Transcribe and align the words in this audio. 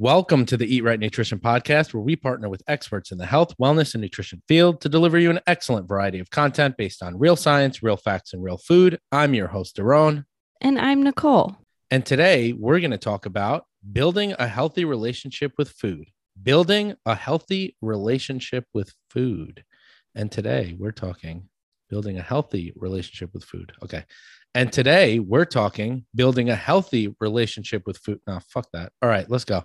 Welcome 0.00 0.46
to 0.46 0.56
the 0.56 0.72
Eat 0.72 0.84
Right 0.84 1.00
Nutrition 1.00 1.40
Podcast, 1.40 1.92
where 1.92 2.00
we 2.00 2.14
partner 2.14 2.48
with 2.48 2.62
experts 2.68 3.10
in 3.10 3.18
the 3.18 3.26
health, 3.26 3.52
wellness, 3.60 3.94
and 3.94 4.00
nutrition 4.00 4.40
field 4.46 4.80
to 4.82 4.88
deliver 4.88 5.18
you 5.18 5.28
an 5.28 5.40
excellent 5.48 5.88
variety 5.88 6.20
of 6.20 6.30
content 6.30 6.76
based 6.76 7.02
on 7.02 7.18
real 7.18 7.34
science, 7.34 7.82
real 7.82 7.96
facts, 7.96 8.32
and 8.32 8.40
real 8.40 8.58
food. 8.58 9.00
I'm 9.10 9.34
your 9.34 9.48
host, 9.48 9.76
Daron. 9.76 10.24
And 10.60 10.78
I'm 10.78 11.02
Nicole. 11.02 11.56
And 11.90 12.06
today 12.06 12.52
we're 12.52 12.78
going 12.78 12.92
to 12.92 12.96
talk 12.96 13.26
about 13.26 13.64
building 13.92 14.36
a 14.38 14.46
healthy 14.46 14.84
relationship 14.84 15.54
with 15.58 15.70
food. 15.70 16.06
Building 16.40 16.94
a 17.04 17.16
healthy 17.16 17.76
relationship 17.82 18.66
with 18.72 18.94
food. 19.10 19.64
And 20.14 20.30
today 20.30 20.76
we're 20.78 20.92
talking 20.92 21.48
building 21.88 22.18
a 22.18 22.22
healthy 22.22 22.72
relationship 22.76 23.30
with 23.32 23.44
food. 23.44 23.72
Okay. 23.82 24.04
And 24.54 24.72
today 24.72 25.18
we're 25.18 25.44
talking 25.44 26.04
building 26.14 26.50
a 26.50 26.56
healthy 26.56 27.14
relationship 27.20 27.86
with 27.86 27.98
food. 27.98 28.20
Now, 28.26 28.40
fuck 28.40 28.68
that. 28.72 28.92
All 29.02 29.08
right, 29.08 29.28
let's 29.28 29.44
go. 29.44 29.64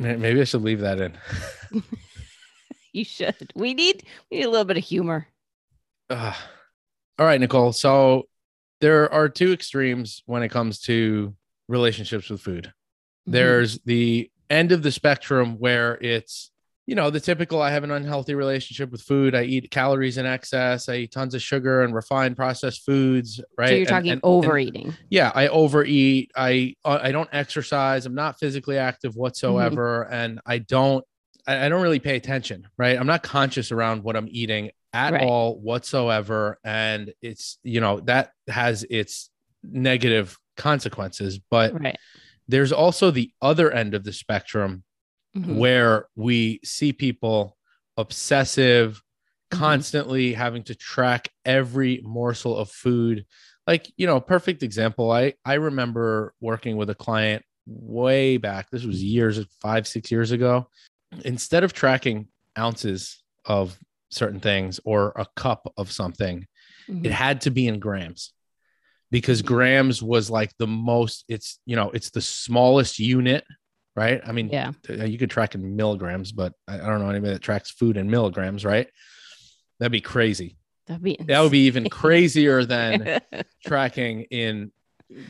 Maybe 0.00 0.40
I 0.40 0.44
should 0.44 0.62
leave 0.62 0.80
that 0.80 1.00
in. 1.00 1.16
you 2.92 3.04
should. 3.04 3.52
We 3.54 3.74
need 3.74 4.04
we 4.30 4.38
need 4.38 4.44
a 4.44 4.50
little 4.50 4.64
bit 4.64 4.76
of 4.76 4.84
humor. 4.84 5.26
Uh, 6.08 6.34
all 7.18 7.26
right, 7.26 7.40
Nicole. 7.40 7.72
So 7.72 8.28
there 8.80 9.12
are 9.12 9.28
two 9.28 9.52
extremes 9.52 10.22
when 10.26 10.42
it 10.42 10.48
comes 10.48 10.80
to 10.82 11.34
relationships 11.68 12.30
with 12.30 12.40
food. 12.40 12.64
Mm-hmm. 12.66 13.32
There's 13.32 13.78
the 13.80 14.30
end 14.48 14.72
of 14.72 14.82
the 14.82 14.90
spectrum 14.90 15.58
where 15.58 15.98
it's 16.00 16.50
you 16.86 16.96
know 16.96 17.08
the 17.08 17.20
typical 17.20 17.62
i 17.62 17.70
have 17.70 17.84
an 17.84 17.92
unhealthy 17.92 18.34
relationship 18.34 18.90
with 18.90 19.00
food 19.00 19.32
i 19.32 19.44
eat 19.44 19.70
calories 19.70 20.18
in 20.18 20.26
excess 20.26 20.88
i 20.88 20.96
eat 20.96 21.12
tons 21.12 21.36
of 21.36 21.40
sugar 21.40 21.82
and 21.82 21.94
refined 21.94 22.34
processed 22.34 22.84
foods 22.84 23.40
right 23.56 23.68
so 23.68 23.74
you're 23.76 23.86
talking 23.86 24.10
and, 24.10 24.20
and, 24.24 24.24
overeating 24.24 24.86
and, 24.86 24.98
yeah 25.08 25.30
i 25.36 25.46
overeat 25.46 26.32
i 26.34 26.74
uh, 26.84 26.98
i 27.00 27.12
don't 27.12 27.28
exercise 27.32 28.06
i'm 28.06 28.14
not 28.14 28.40
physically 28.40 28.76
active 28.76 29.14
whatsoever 29.14 30.04
mm-hmm. 30.04 30.14
and 30.14 30.40
i 30.46 30.58
don't 30.58 31.04
I, 31.46 31.66
I, 31.66 31.68
don't 31.68 31.82
really 31.82 32.00
pay 32.00 32.16
attention 32.16 32.68
right 32.76 32.98
i'm 32.98 33.06
not 33.06 33.22
conscious 33.22 33.72
around 33.72 34.02
what 34.02 34.16
i'm 34.16 34.28
eating 34.30 34.70
at 34.92 35.12
right. 35.12 35.22
all 35.22 35.58
whatsoever 35.58 36.58
and 36.64 37.12
it's 37.22 37.58
you 37.62 37.80
know 37.80 38.00
that 38.00 38.32
has 38.48 38.84
its 38.84 39.30
negative 39.62 40.38
consequences 40.56 41.38
but 41.50 41.80
right. 41.80 41.96
there's 42.48 42.72
also 42.72 43.10
the 43.10 43.30
other 43.40 43.70
end 43.70 43.94
of 43.94 44.04
the 44.04 44.12
spectrum 44.12 44.82
mm-hmm. 45.36 45.56
where 45.56 46.06
we 46.16 46.60
see 46.64 46.92
people 46.92 47.56
obsessive 47.96 49.02
mm-hmm. 49.52 49.60
constantly 49.60 50.32
having 50.32 50.62
to 50.64 50.74
track 50.74 51.28
every 51.44 52.00
morsel 52.04 52.56
of 52.56 52.70
food 52.70 53.24
like 53.66 53.90
you 53.96 54.06
know 54.06 54.20
perfect 54.20 54.62
example 54.62 55.12
i 55.12 55.32
i 55.44 55.54
remember 55.54 56.34
working 56.40 56.76
with 56.76 56.90
a 56.90 56.94
client 56.94 57.44
way 57.66 58.36
back 58.36 58.68
this 58.70 58.84
was 58.84 59.02
years 59.02 59.38
five 59.60 59.86
six 59.86 60.10
years 60.10 60.32
ago 60.32 60.66
instead 61.24 61.64
of 61.64 61.72
tracking 61.72 62.28
ounces 62.58 63.22
of 63.44 63.78
certain 64.10 64.40
things 64.40 64.80
or 64.84 65.12
a 65.16 65.26
cup 65.36 65.72
of 65.76 65.90
something, 65.90 66.46
mm-hmm. 66.88 67.04
it 67.04 67.12
had 67.12 67.42
to 67.42 67.50
be 67.50 67.66
in 67.66 67.78
grams 67.78 68.32
because 69.10 69.42
grams 69.42 70.02
was 70.02 70.30
like 70.30 70.56
the 70.58 70.66
most 70.66 71.24
it's 71.28 71.58
you 71.66 71.76
know 71.76 71.90
it's 71.90 72.10
the 72.10 72.20
smallest 72.20 72.98
unit 72.98 73.44
right? 73.96 74.20
I 74.24 74.32
mean 74.32 74.48
yeah. 74.48 74.72
you 74.88 75.18
could 75.18 75.30
track 75.30 75.54
in 75.54 75.76
milligrams 75.76 76.30
but 76.32 76.52
i 76.68 76.76
don't 76.76 77.00
know 77.00 77.10
anybody 77.10 77.32
that 77.32 77.42
tracks 77.42 77.70
food 77.70 77.96
in 77.96 78.10
milligrams 78.10 78.64
right? 78.64 78.88
That'd 79.78 79.92
be 79.92 80.00
crazy. 80.00 80.56
That'd 80.86 81.02
be 81.02 81.16
that 81.26 81.40
would 81.40 81.52
be 81.52 81.66
even 81.66 81.88
crazier 81.88 82.64
than 82.64 83.20
tracking 83.66 84.22
in 84.30 84.72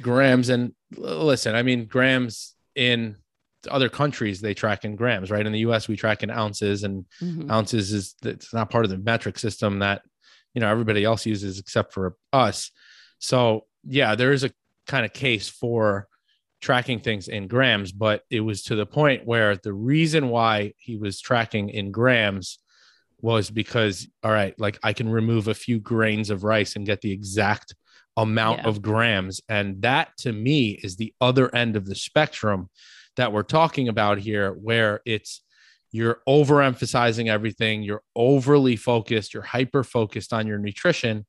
grams. 0.03 0.49
And 0.49 0.75
listen 0.97 1.55
i 1.55 1.63
mean 1.63 1.87
grams 1.87 2.55
in 2.75 3.17
other 3.69 3.89
countries 3.89 4.41
they 4.41 4.55
track 4.55 4.85
in 4.85 4.97
grams, 4.97 5.31
right? 5.31 5.45
In 5.45 5.53
the 5.53 5.61
US, 5.61 5.89
we 5.89 5.97
track 5.97 6.23
in 6.23 6.31
ounces, 6.31 6.83
and 6.83 7.05
mm-hmm. 7.23 7.51
ounces 7.51 7.93
is 7.93 8.15
it's 8.25 8.53
not 8.55 8.71
part 8.71 8.85
of 8.85 8.91
the 8.91 8.99
metric 8.99 9.39
system 9.39 9.81
that 9.81 10.03
you 10.55 10.61
know 10.61 10.71
everybody 10.71 11.05
else 11.05 11.27
uses 11.27 11.59
except 11.59 11.93
for 11.93 12.17
us. 12.33 12.71
So 13.19 13.67
yeah, 13.85 14.15
there 14.15 14.33
is 14.33 14.45
a 14.45 14.51
kind 14.87 15.05
of 15.05 15.13
case 15.13 15.49
for 15.49 16.09
tracking 16.61 17.01
things 17.01 17.29
in 17.29 17.49
grams, 17.49 17.93
but 17.93 18.23
it 18.31 18.41
was 18.41 18.63
to 18.65 18.75
the 18.75 18.87
point 18.87 19.27
where 19.27 19.57
the 19.57 19.73
reason 19.73 20.29
why 20.29 20.75
he 20.77 20.97
was 20.97 21.21
tracking 21.21 21.71
in 21.71 21.91
grams 21.91 22.59
was 23.21 23.51
because 23.51 24.09
all 24.23 24.33
right, 24.33 24.59
like 24.59 24.79
I 24.83 24.93
can 24.93 25.09
remove 25.09 25.49
a 25.49 25.55
few 25.55 25.81
grains 25.81 26.31
of 26.31 26.45
rice 26.45 26.77
and 26.77 26.87
get 26.87 27.01
the 27.01 27.13
exact 27.13 27.75
amount 28.17 28.61
yeah. 28.61 28.69
of 28.69 28.83
grams. 28.83 29.41
And 29.49 29.83
that 29.83 30.17
to 30.19 30.33
me 30.33 30.79
is 30.83 30.97
the 30.97 31.15
other 31.21 31.55
end 31.55 31.77
of 31.77 31.87
the 31.87 31.95
spectrum 31.95 32.69
that 33.17 33.33
we're 33.33 33.43
talking 33.43 33.89
about 33.89 34.19
here, 34.19 34.53
where 34.53 35.01
it's 35.05 35.43
you're 35.93 36.21
overemphasizing 36.29 37.29
everything, 37.29 37.83
you're 37.83 38.03
overly 38.15 38.77
focused, 38.77 39.35
you're 39.35 39.43
hyper 39.43 39.83
focused 39.83 40.33
on 40.33 40.47
your 40.47 40.59
nutrition. 40.59 41.27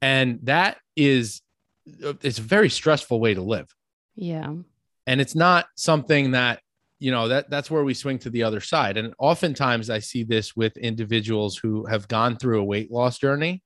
And 0.00 0.40
that 0.44 0.78
is 0.96 1.42
it's 1.86 2.38
a 2.38 2.42
very 2.42 2.70
stressful 2.70 3.20
way 3.20 3.34
to 3.34 3.42
live. 3.42 3.68
Yeah. 4.14 4.54
And 5.06 5.20
it's 5.20 5.34
not 5.34 5.66
something 5.74 6.32
that, 6.32 6.60
you 6.98 7.10
know, 7.10 7.28
that 7.28 7.50
that's 7.50 7.70
where 7.70 7.84
we 7.84 7.94
swing 7.94 8.18
to 8.20 8.30
the 8.30 8.42
other 8.42 8.60
side. 8.60 8.96
And 8.96 9.14
oftentimes 9.18 9.90
I 9.90 10.00
see 10.00 10.24
this 10.24 10.56
with 10.56 10.76
individuals 10.76 11.56
who 11.56 11.86
have 11.86 12.08
gone 12.08 12.36
through 12.36 12.60
a 12.60 12.64
weight 12.64 12.90
loss 12.90 13.18
journey 13.18 13.62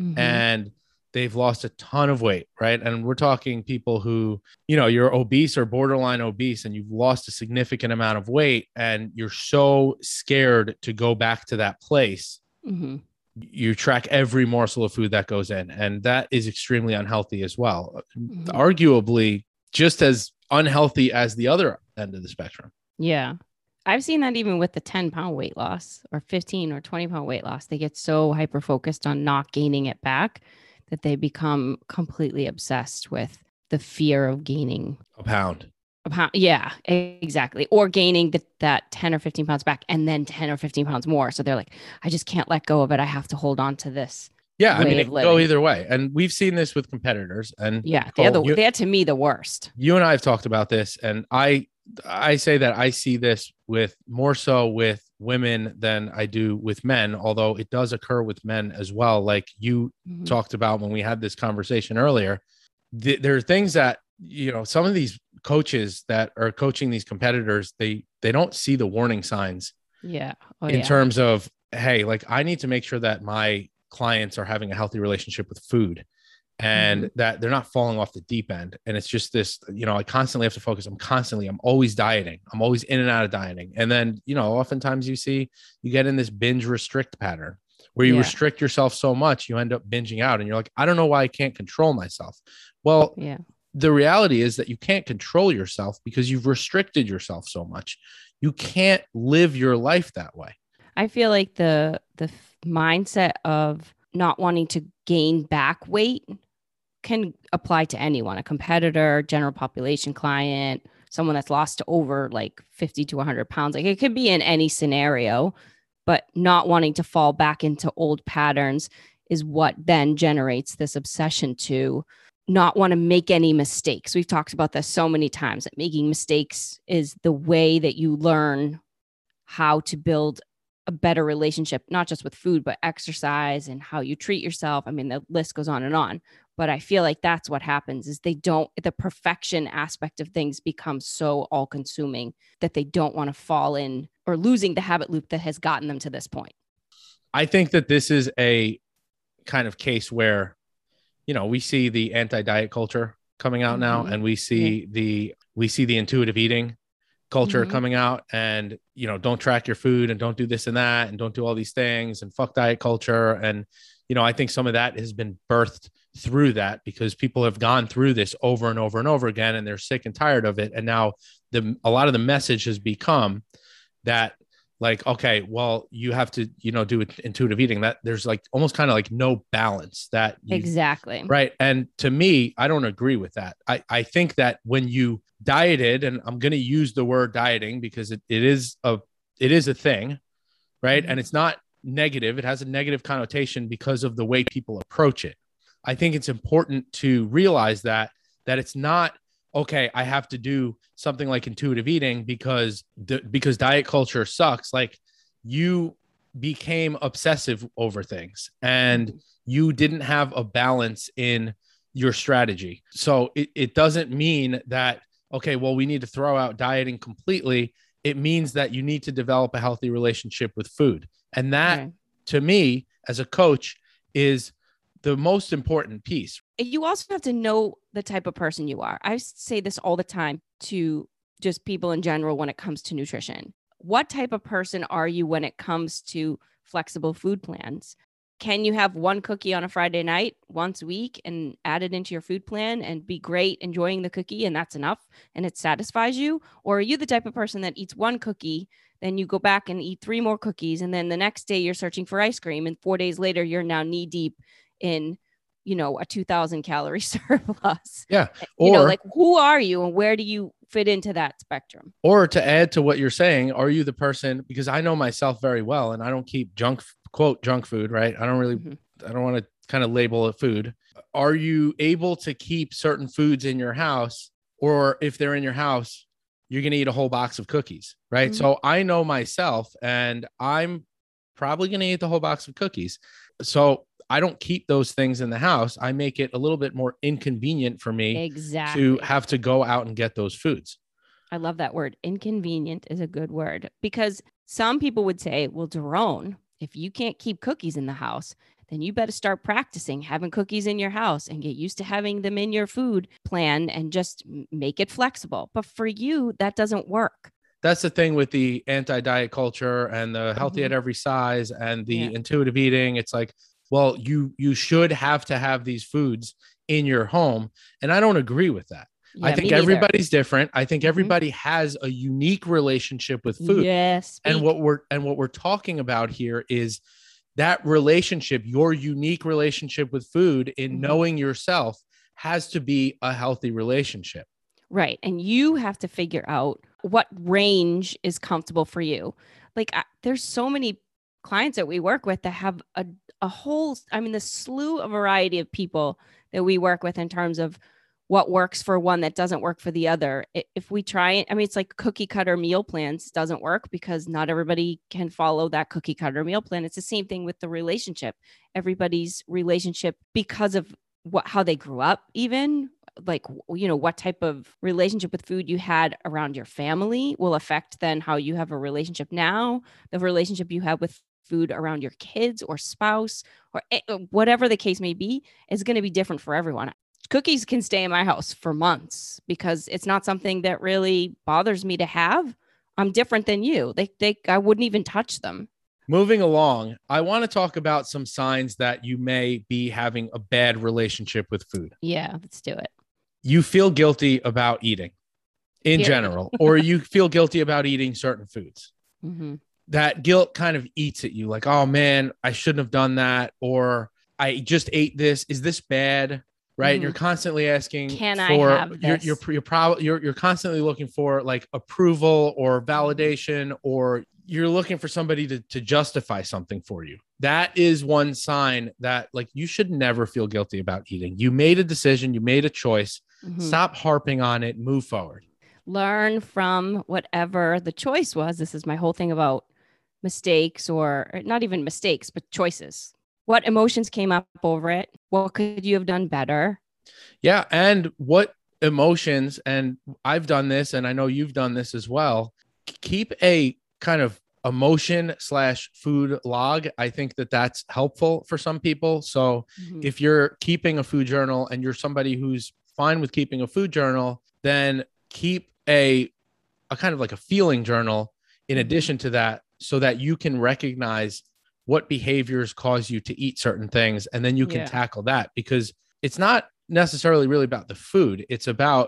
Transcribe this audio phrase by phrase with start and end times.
[0.00, 0.18] mm-hmm.
[0.18, 0.70] and
[1.12, 2.80] they've lost a ton of weight, right?
[2.80, 7.28] And we're talking people who, you know, you're obese or borderline obese and you've lost
[7.28, 12.40] a significant amount of weight and you're so scared to go back to that place.
[12.66, 12.96] Mm-hmm.
[13.40, 17.56] You track every morsel of food that goes in, and that is extremely unhealthy as
[17.56, 18.02] well.
[18.16, 18.50] Mm-hmm.
[18.50, 22.72] Arguably, just as unhealthy as the other end of the spectrum.
[22.98, 23.34] Yeah.
[23.86, 27.26] I've seen that even with the 10 pound weight loss or 15 or 20 pound
[27.26, 27.66] weight loss.
[27.66, 30.42] They get so hyper focused on not gaining it back
[30.90, 33.38] that they become completely obsessed with
[33.70, 35.70] the fear of gaining a pound.
[36.04, 36.30] A pound.
[36.34, 37.66] Yeah, exactly.
[37.70, 41.06] Or gaining the, that 10 or 15 pounds back and then 10 or 15 pounds
[41.06, 41.30] more.
[41.30, 43.00] So they're like, I just can't let go of it.
[43.00, 44.30] I have to hold on to this.
[44.58, 45.86] Yeah, I mean, it go either way.
[45.88, 47.54] And we've seen this with competitors.
[47.58, 49.70] And yeah, they're, the, you, they're to me the worst.
[49.76, 50.96] You and I have talked about this.
[51.00, 51.68] And I,
[52.04, 56.84] I say that I see this with more so with women than I do with
[56.84, 59.22] men, although it does occur with men as well.
[59.22, 60.24] Like you mm-hmm.
[60.24, 62.40] talked about when we had this conversation earlier,
[63.00, 67.04] th- there are things that, you know, some of these coaches that are coaching these
[67.04, 69.72] competitors, they, they don't see the warning signs.
[70.02, 70.34] Yeah.
[70.62, 70.84] Oh, in yeah.
[70.84, 74.74] terms of, hey, like I need to make sure that my clients are having a
[74.74, 76.04] healthy relationship with food
[76.58, 77.18] and mm-hmm.
[77.18, 78.76] that they're not falling off the deep end.
[78.86, 80.86] And it's just this, you know, I constantly have to focus.
[80.86, 82.40] I'm constantly, I'm always dieting.
[82.52, 83.74] I'm always in and out of dieting.
[83.76, 85.50] And then, you know, oftentimes you see
[85.82, 87.56] you get in this binge restrict pattern
[87.94, 88.20] where you yeah.
[88.20, 91.06] restrict yourself so much, you end up binging out and you're like, I don't know
[91.06, 92.38] why I can't control myself.
[92.82, 93.38] Well, yeah.
[93.74, 97.98] The reality is that you can't control yourself because you've restricted yourself so much.
[98.40, 100.56] You can't live your life that way.
[100.96, 102.30] I feel like the the
[102.66, 106.24] mindset of not wanting to gain back weight
[107.08, 112.60] can apply to anyone, a competitor, general population client, someone that's lost to over like
[112.72, 113.74] 50 to 100 pounds.
[113.74, 115.54] Like it could be in any scenario,
[116.04, 118.90] but not wanting to fall back into old patterns
[119.30, 122.04] is what then generates this obsession to
[122.46, 124.14] not want to make any mistakes.
[124.14, 128.16] We've talked about this so many times that making mistakes is the way that you
[128.16, 128.80] learn
[129.46, 130.40] how to build
[130.86, 134.84] a better relationship, not just with food, but exercise and how you treat yourself.
[134.86, 136.20] I mean, the list goes on and on.
[136.58, 140.58] But I feel like that's what happens is they don't the perfection aspect of things
[140.58, 145.08] becomes so all consuming that they don't want to fall in or losing the habit
[145.08, 146.52] loop that has gotten them to this point.
[147.32, 148.80] I think that this is a
[149.46, 150.56] kind of case where
[151.26, 154.12] you know, we see the anti-diet culture coming out now Mhm.
[154.12, 154.86] and we see Yeah.
[154.90, 156.76] the we see the intuitive eating
[157.30, 157.70] culture Mhm.
[157.70, 161.08] coming out and you know, don't track your food and don't do this and that
[161.08, 163.66] and don't do all these things and fuck diet culture and
[164.08, 167.58] you know, I think some of that has been birthed through that because people have
[167.58, 170.58] gone through this over and over and over again and they're sick and tired of
[170.58, 170.72] it.
[170.74, 171.12] And now
[171.52, 173.42] the a lot of the message has become
[174.04, 174.32] that
[174.80, 177.80] like okay well you have to you know do intuitive eating.
[177.82, 181.24] That there's like almost kind of like no balance that you, Exactly.
[181.26, 181.52] right.
[181.60, 183.56] And to me i don't agree with that.
[183.66, 187.80] I i think that when you dieted and i'm going to use the word dieting
[187.80, 188.98] because it, it is a
[189.38, 190.18] it is a thing
[190.82, 191.04] right?
[191.04, 191.10] Mhm.
[191.10, 195.24] and it's not negative it has a negative connotation because of the way people approach
[195.24, 195.36] it.
[195.84, 198.10] I think it's important to realize that
[198.46, 199.14] that it's not
[199.54, 204.74] okay i have to do something like intuitive eating because the, because diet culture sucks.
[204.74, 204.98] Like
[205.44, 205.96] you
[206.38, 211.54] became obsessive over things and you didn't have a balance in
[211.94, 212.82] your strategy.
[212.90, 215.00] So it, it doesn't mean that
[215.32, 217.74] okay well we need to throw out dieting completely.
[218.02, 221.92] It means that you need to develop a healthy relationship with food and that Right.
[222.26, 223.76] to me as a coach
[224.14, 224.52] is
[225.02, 228.98] the most important piece you also have to know the type of person you are.
[229.02, 231.08] I say this all the time to
[231.40, 233.54] just people in general when it comes to nutrition.
[233.78, 237.96] What type of person are you when it comes to flexible food plans?
[238.40, 241.92] Can you have one cookie on a Friday night once a week and add it
[241.92, 245.56] into your food plan and be great enjoying the cookie and that's enough and it
[245.56, 246.40] satisfies you?
[246.64, 248.68] Or are you the type of person that eats one cookie,
[249.00, 251.74] then you go back and eat three more cookies and then the next day you're
[251.74, 254.34] searching for ice cream and 4 days later you're now knee deep
[254.80, 255.16] in
[255.64, 257.00] you know a 2000 calorie
[257.38, 258.06] surplus.
[258.08, 258.28] Yeah,
[258.58, 261.92] you know or- like who are you and where do you fit into that spectrum?
[262.02, 265.40] Or to add to what you're saying are you the person because i know myself
[265.40, 268.14] very well and i don't keep junk quote junk food right?
[268.18, 268.78] I don't really Mhm.
[269.06, 270.74] i don't want to kind of label it food.
[271.14, 274.30] Are you able to keep certain foods in your house
[274.60, 276.06] or if they're in your house
[276.48, 278.30] you're going to eat a whole box of cookies right?
[278.30, 278.34] Mhm.
[278.34, 280.84] so i know myself and i'm
[281.38, 282.98] probably going to eat the whole box of cookies.
[283.40, 285.78] So i don't keep those things in the house.
[285.80, 288.82] I make it a little bit more inconvenient for me exactly.
[288.82, 290.78] to have to go out and get those foods.
[291.30, 291.96] I love that word.
[292.02, 297.18] Inconvenient is a good word because some people would say well Daron, if you can't
[297.18, 298.34] keep cookies in the house
[298.68, 302.22] then you better start practicing having cookies in your house and get used to having
[302.22, 304.22] them in your food plan and just
[304.52, 305.50] make it flexible.
[305.54, 307.30] But for you that doesn't work.
[307.62, 311.94] That's the thing with the anti-diet culture and the healthy at every size and the
[312.02, 312.10] Mm-hmm.
[312.10, 312.16] Yeah.
[312.16, 312.96] intuitive eating.
[312.96, 313.32] It's like
[313.70, 316.34] well you you should have to have these foods
[316.68, 317.50] in your home.
[317.82, 318.88] And i don't agree with that.
[319.22, 320.50] I think everybody's different.
[320.54, 320.88] I think Mhm.
[320.88, 323.64] everybody has a unique relationship with food.
[323.64, 326.80] Yes and what we're and what we're talking about here is
[327.38, 330.80] that relationship your unique relationship with food in Mhm.
[330.80, 331.80] knowing yourself
[332.14, 334.26] has to be a healthy relationship
[334.70, 334.98] Right.
[335.02, 339.14] And you have to figure out what range is comfortable for you.
[339.56, 340.78] Like, I, there's so many
[341.22, 342.84] clients that we work with that have a,
[343.22, 345.98] a whole, I mean, the slew of variety of people
[346.32, 347.58] that we work with in terms of
[348.08, 350.24] what works for one that doesn't work for the other.
[350.54, 354.08] If we try it, I mean, it's like cookie cutter meal plans doesn't work because
[354.08, 356.64] not everybody can follow that cookie cutter meal plan.
[356.64, 358.16] It's the same thing with the relationship.
[358.54, 362.70] Everybody's relationship, because of what, how they grew up, even
[363.06, 367.36] like you know what type of relationship with food you had around your family will
[367.36, 369.62] affect then how you have a relationship now
[369.92, 373.22] the relationship you have with food around your kids or spouse
[373.54, 376.72] or uh, whatever the case may be is going to be different for everyone
[377.10, 381.64] cookies can stay in my house for months because it's not something that really bothers
[381.64, 382.36] me to have
[382.76, 385.48] i'm different than you they, they i wouldn't even touch them
[385.90, 390.18] Moving along, I want to talk about some signs that you may be having a
[390.18, 391.74] bad relationship with food.
[391.80, 392.68] yeah let's do it
[393.22, 394.90] You feel guilty about eating
[395.64, 395.86] in Period.
[395.86, 398.72] general, or you feel guilty about eating certain foods.
[399.00, 399.36] hmm
[399.68, 403.32] That guilt kind of eats at you like, oh man, I shouldn't have done that,
[403.40, 405.24] or I just ate this.
[405.30, 406.22] Is this bad?
[406.58, 406.78] Right?
[406.78, 406.82] Mhm.
[406.82, 410.88] You're constantly asking Can I for have you're you're you're, prob- you're you're constantly looking
[410.88, 416.84] for like approval or validation or you're looking for somebody to, to justify something for
[416.84, 416.98] you.
[417.20, 421.14] That is one sign that like you should never feel guilty about eating.
[421.16, 423.00] You made a decision, you made a choice.
[423.24, 423.40] Mhm.
[423.40, 425.24] Stop harping on it, move forward.
[425.66, 428.38] learn from whatever the choice was.
[428.38, 429.44] This is my whole thing about
[430.02, 432.94] mistakes or, or not even mistakes, but choices.
[433.26, 434.88] What emotions came up over it?
[435.10, 436.60] What could you have done better?
[437.22, 437.44] Yeah.
[437.50, 442.34] And what emotions, and I've done this, and I know you've done this as well.
[442.82, 446.68] Keep a kind of emotion slash food log.
[446.78, 449.02] I think that that's helpful for some people.
[449.02, 449.84] So Mhm.
[449.84, 453.72] if you're keeping a food journal and you're somebody who's fine with keeping a food
[453.72, 456.12] journal, then keep a
[456.70, 458.12] a kind of like a feeling journal
[458.46, 458.60] in Mhm.
[458.60, 461.22] addition to that so that you can recognize
[461.68, 464.66] what behaviors cause you to eat certain things and then you can Yeah.
[464.66, 468.86] tackle that because it's not necessarily really about the food it's about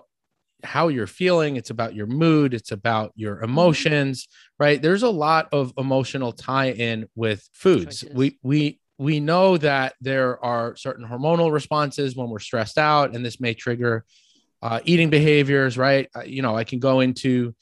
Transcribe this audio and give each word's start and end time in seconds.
how 0.64 0.88
you're 0.88 1.06
feeling 1.06 1.56
it's 1.56 1.68
about 1.70 1.94
your 1.94 2.06
mood 2.06 2.54
it's 2.54 2.72
about 2.72 3.12
your 3.16 3.34
Mm-hmm. 3.36 3.44
emotions 3.44 4.28
right 4.58 4.80
there's 4.80 5.02
a 5.02 5.10
lot 5.26 5.48
of 5.52 5.72
emotional 5.76 6.32
tie 6.32 6.70
in 6.70 7.06
with 7.14 7.46
foods 7.52 8.00
Choices. 8.00 8.14
we 8.14 8.38
we 8.42 8.80
we 8.98 9.20
know 9.20 9.58
that 9.58 9.94
there 10.00 10.42
are 10.42 10.74
certain 10.76 11.06
hormonal 11.06 11.52
responses 11.52 12.16
when 12.16 12.28
we're 12.30 12.38
stressed 12.38 12.78
out 12.78 13.14
and 13.14 13.22
this 13.24 13.40
may 13.40 13.52
trigger 13.54 14.04
uh, 14.62 14.80
eating 14.84 15.10
behaviors 15.10 15.76
right 15.76 16.08
Uh, 16.16 16.22
you 16.22 16.40
know 16.42 16.56
i 16.56 16.64
can 16.64 16.78
go 16.78 17.00
into 17.00 17.54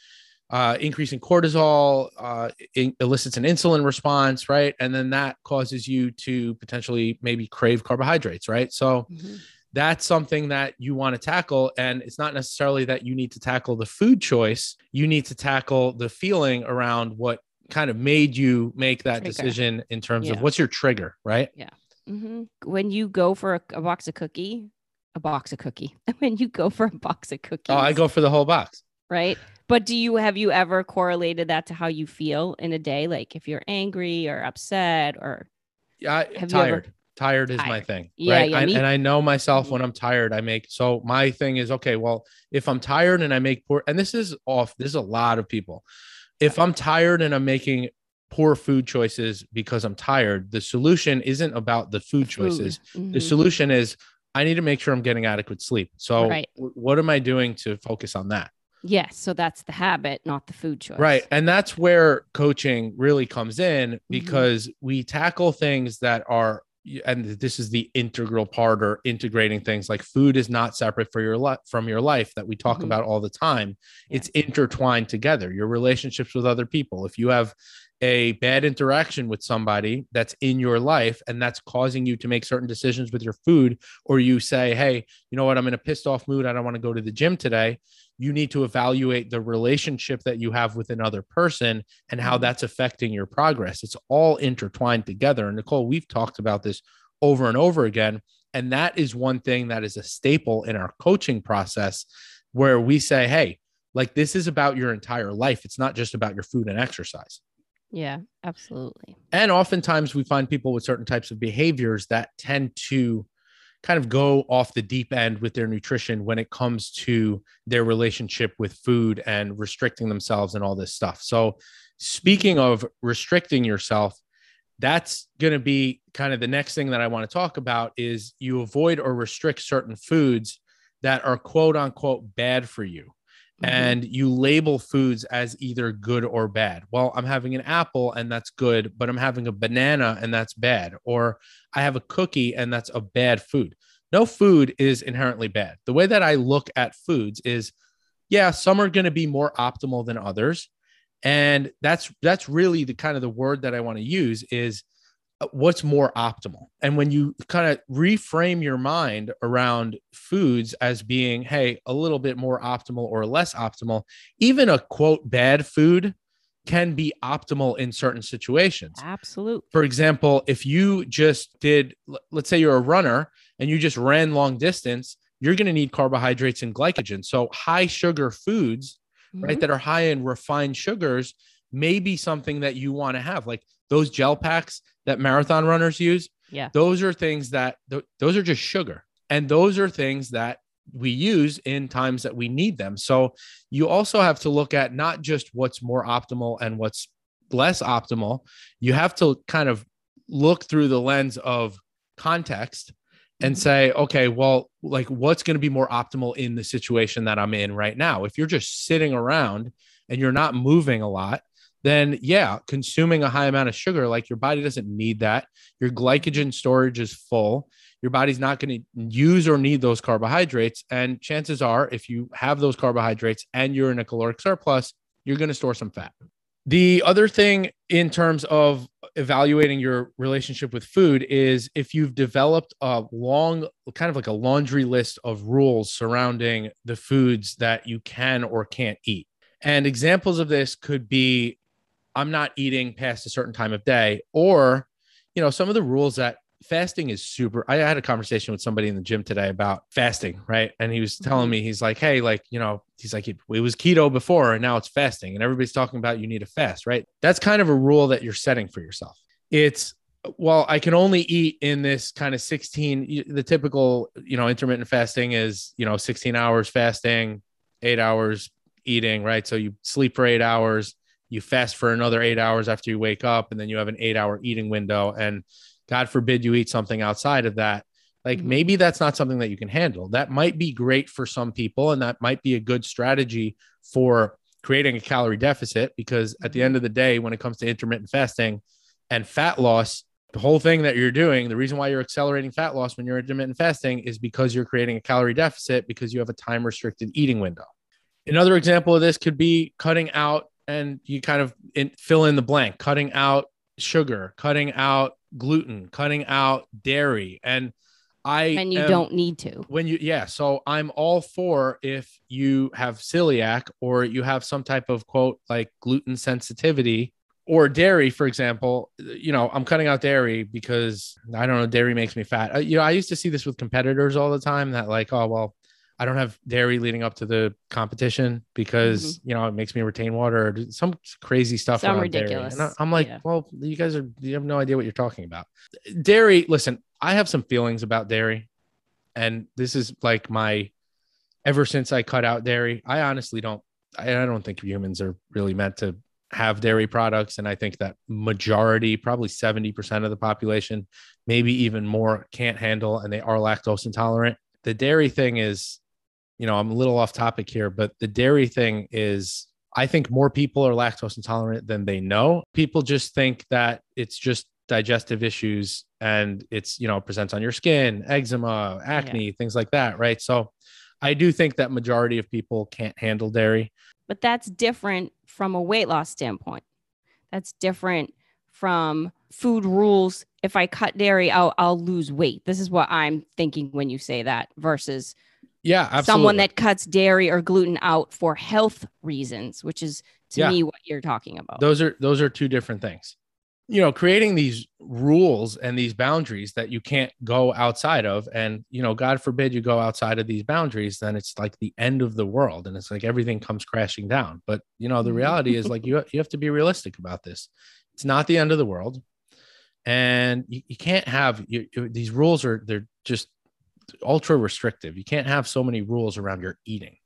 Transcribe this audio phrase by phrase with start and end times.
[0.50, 6.10] uh, increasing cortisol uh, in, elicits an insulin response right and then that causes you
[6.10, 9.38] to potentially maybe crave carbohydrates right so Mhm.
[9.74, 11.70] that's something that you want to tackle.
[11.76, 15.34] And it's not necessarily that you need to tackle the food choice, you need to
[15.34, 17.40] tackle the feeling around what
[17.70, 19.28] kind of made you make that Trigger.
[19.30, 21.50] decision in terms of what's your trigger, right?
[21.54, 21.68] Yeah.
[22.08, 22.44] Mm-hmm.
[22.64, 24.70] When you go for a, a box of cookie,
[25.14, 25.94] a box of cookie.
[26.18, 28.82] When you go for a box of cookies, Oh, I go for the whole box.
[29.10, 29.36] right.
[29.68, 33.06] But do you have you ever correlated that to how you feel in a day?
[33.06, 35.48] Like if you're angry or upset or
[35.98, 36.92] Yeah, you ever- tired.
[37.16, 38.10] Tired is my thing.
[38.16, 38.50] Yeah, right?
[38.50, 39.70] yeah, I- and I know myself Mhm.
[39.72, 41.96] when I'm tired, I make so my thing is okay.
[41.96, 45.00] Well, if I'm tired and I make poor, and this is off, this is a
[45.00, 45.84] lot of people.
[46.38, 47.88] If I'm tired and I'm making
[48.30, 52.78] poor food choices because I'm tired, the solution isn't about the food choices.
[52.84, 53.12] food.
[53.14, 53.96] The solution is
[54.34, 55.90] I need to make sure I'm getting adequate sleep.
[55.96, 56.48] So, Right.
[56.54, 58.52] w- what am I doing to focus on that?
[58.84, 59.16] Yes.
[59.16, 60.98] So that's the habit, not the food choice.
[60.98, 61.26] Right.
[61.30, 63.98] And that's where coaching really comes in Mm-hmm.
[64.08, 66.62] because we tackle things that are,
[67.04, 71.20] and this is the integral part or integrating things like food is not separate for
[71.20, 72.84] your life from your life that we talk Mhm.
[72.84, 73.76] about all the time.
[74.08, 75.52] It's intertwined together.
[75.52, 77.04] Your relationships with other people.
[77.04, 77.52] If you have
[78.00, 82.44] a bad interaction with somebody that's in your life and that's causing you to make
[82.44, 85.58] certain decisions with your food, or you say, Hey, you know what?
[85.58, 86.46] I'm in a pissed off mood.
[86.46, 87.78] I don't want to go to the gym today.
[88.18, 92.40] You need to evaluate the relationship that you have with another person and how Mhm.
[92.42, 93.82] that's affecting your progress.
[93.82, 95.48] It's all intertwined together.
[95.48, 96.82] And Nicole, we've talked about this
[97.20, 98.20] over and over again.
[98.54, 102.06] And that is one thing that is a staple in our coaching process
[102.52, 103.58] where we say, Hey,
[103.94, 105.64] like this is about your entire life.
[105.64, 107.40] It's not just about your food and exercise.
[107.90, 108.18] Yeah.
[108.44, 109.16] Absolutely.
[109.32, 113.26] And oftentimes we find people with certain types of behaviors that tend to
[113.82, 117.84] kind of go off the deep end with their nutrition when it comes to their
[117.84, 121.22] relationship with food and restricting themselves and all this stuff.
[121.22, 121.58] So,
[121.98, 122.72] speaking mm-hmm.
[122.84, 124.18] of restricting yourself,
[124.78, 127.92] that's going to be kind of the next thing that I want to talk about
[127.96, 130.60] is you avoid or restrict certain foods
[131.02, 133.12] that are quote unquote bad for you
[133.62, 133.68] Mhm.
[133.68, 136.84] and you label foods as either good or bad.
[136.92, 140.54] Well, I'm having an apple and that's good, but I'm having a banana and that's
[140.54, 140.94] bad.
[141.04, 141.38] Or
[141.74, 143.74] I have a cookie and that's a bad food.
[144.12, 145.76] No food is inherently bad.
[145.86, 147.72] The way that I look at foods is
[148.30, 150.68] yeah, some are going to be more optimal than others.
[151.22, 154.84] And that's that's really the kind of the word that I want to use is
[155.52, 156.66] what's more optimal.
[156.82, 162.18] And when you kind of reframe your mind around foods as being, hey, a little
[162.18, 164.02] bit more optimal or less optimal,
[164.38, 166.14] even a quote bad food
[166.66, 169.00] can be optimal in certain situations.
[169.02, 169.66] Absolutely.
[169.70, 171.94] For example, if you just did,
[172.30, 175.92] let's say you're a runner and you just ran long distance, you're going to need
[175.92, 177.24] carbohydrates and glycogen.
[177.24, 178.98] So high sugar foods
[179.34, 179.60] right Mhm.
[179.60, 181.34] that are high in refined sugars
[181.70, 185.98] may be something that you want to have like those gel packs that marathon runners
[185.98, 186.68] use Yeah.
[186.72, 190.58] those are things that th- those are just sugar and those are things that
[190.92, 193.34] we use in times that we need them so
[193.70, 197.08] you also have to look at not just what's more optimal and what's
[197.52, 198.40] less optimal
[198.80, 199.84] you have to kind of
[200.28, 201.78] look through the lens of
[202.16, 202.92] context
[203.40, 203.58] and Mhm.
[203.58, 207.54] say, okay, well, like what's going to be more optimal in the situation that I'm
[207.54, 208.24] in right now?
[208.24, 209.70] If you're just sitting around
[210.08, 211.42] and you're not moving a lot,
[211.84, 215.46] then yeah, consuming a high amount of sugar, like your body doesn't need that.
[215.80, 217.68] Your glycogen storage is full.
[218.02, 220.84] your body's not going to use or need those carbohydrates.
[220.90, 224.94] And chances are, if you have those carbohydrates and you're in a caloric surplus,
[225.24, 226.12] you're going to store some fat.
[226.66, 232.74] The other thing in terms of evaluating your relationship with food is if you've developed
[232.80, 238.00] a long, kind of like a laundry list of rules surrounding the foods that you
[238.00, 239.26] can or can't eat.
[239.62, 241.57] And examples of this could be
[242.18, 244.88] I'm not eating past a certain time of day, or,
[245.36, 247.64] you know, some of the rules that fasting is super.
[247.68, 250.72] I had a conversation with somebody in the gym today about fasting, right?
[250.80, 251.52] And he was telling mm-hmm.
[251.52, 254.60] me, he's like, hey, like, you know, he's like, it, it was keto before and
[254.60, 255.34] now it's fasting.
[255.34, 257.06] And everybody's talking about you need a fast, right?
[257.22, 259.16] That's kind of a rule that you're setting for yourself.
[259.52, 259.94] It's,
[260.38, 264.88] well, I can only eat in this kind of 16, the typical, you know, intermittent
[264.88, 267.42] fasting is, you know, 16 hours fasting,
[267.82, 268.50] eight hours
[268.84, 269.46] eating, right?
[269.46, 270.96] So you sleep for eight hours,
[271.28, 273.96] you fast for another eight hours after you wake up, and then you have an
[273.98, 275.12] eight hour eating window.
[275.12, 275.44] And
[275.88, 277.84] God forbid you eat something outside of that.
[278.24, 278.48] Like mm-hmm.
[278.48, 280.08] maybe that's not something that you can handle.
[280.08, 283.56] That might be great for some people, and that might be a good strategy
[283.92, 287.58] for creating a calorie deficit because at the end of the day, when it comes
[287.58, 288.60] to intermittent fasting
[289.10, 292.74] and fat loss, the whole thing that you're doing, the reason why you're accelerating fat
[292.74, 296.28] loss when you're intermittent fasting is because you're creating a calorie deficit because you have
[296.28, 297.64] a time restricted eating window.
[298.26, 302.36] Another example of this could be cutting out, and you kind of in, fill in
[302.36, 303.46] the blank, cutting out
[303.78, 307.40] sugar, cutting out gluten, cutting out dairy.
[307.42, 307.72] And
[308.24, 309.64] I and you am, don't need to.
[309.68, 314.62] When you yeah, so I'm all for if you have celiac or you have some
[314.62, 317.14] type of quote like gluten sensitivity
[317.46, 321.94] or dairy, for example, you know, I'm cutting out dairy because I don't know, dairy
[321.94, 322.56] makes me fat.
[322.56, 325.14] Uh, you know, I used to see this with competitors all the time that like,
[325.14, 325.54] oh well,
[325.98, 329.28] I don't have dairy leading up to the competition because mm-hmm.
[329.28, 330.48] you know it makes me retain water.
[330.48, 331.80] or Some crazy stuff.
[331.80, 332.54] Some ridiculous.
[332.54, 332.68] Dairy.
[332.68, 333.18] And I, am like, yeah.
[333.24, 335.46] well, you guys are you have no idea what you're talking about.
[336.02, 336.46] Dairy.
[336.48, 338.48] Listen, I have some feelings about dairy,
[339.16, 340.70] and this is like my.
[341.44, 343.62] Ever since I cut out dairy, I honestly don't.
[343.98, 345.96] I, I don't think humans are really meant to
[346.30, 350.86] have dairy products, and I think that majority, probably seventy percent of the population,
[351.26, 354.36] maybe even more, can't handle, and they are lactose intolerant.
[354.62, 355.80] The dairy thing is
[356.38, 359.46] you know, I'm a little off topic here, but the dairy thing is
[359.76, 362.42] I think more people are lactose intolerant than they know.
[362.54, 367.52] People just think that it's just digestive issues and it's, you know, presents on your
[367.52, 369.32] skin, eczema, acne, yeah.
[369.36, 370.20] things like that, right?
[370.20, 370.52] So
[371.02, 373.72] I do think that majority of people can't handle dairy.
[374.06, 376.64] But that's different from a weight loss standpoint.
[377.32, 378.14] That's different
[378.50, 380.24] from food rules.
[380.42, 382.42] If I cut dairy, I'll, I'll lose weight.
[382.46, 385.14] This is what I'm thinking when you say that versus
[385.62, 386.04] yeah, absolutely.
[386.04, 390.50] someone that cuts dairy or gluten out for health reasons, which is to yeah.
[390.50, 391.60] me what you're talking about.
[391.60, 393.16] Those are those are two different things.
[393.70, 398.64] You know, creating these rules and these boundaries that you can't go outside of and
[398.70, 402.00] you know, god forbid you go outside of these boundaries, then it's like the end
[402.00, 404.40] of the world and it's like everything comes crashing down.
[404.46, 405.18] But, you know, the mm-hmm.
[405.18, 407.48] reality is like you you have to be realistic about this.
[407.92, 409.02] It's not the end of the world.
[409.84, 413.28] And you, you can't have you, these rules are they're just
[414.02, 414.96] ultra restrictive.
[414.96, 416.96] You can't have so many rules around your eating.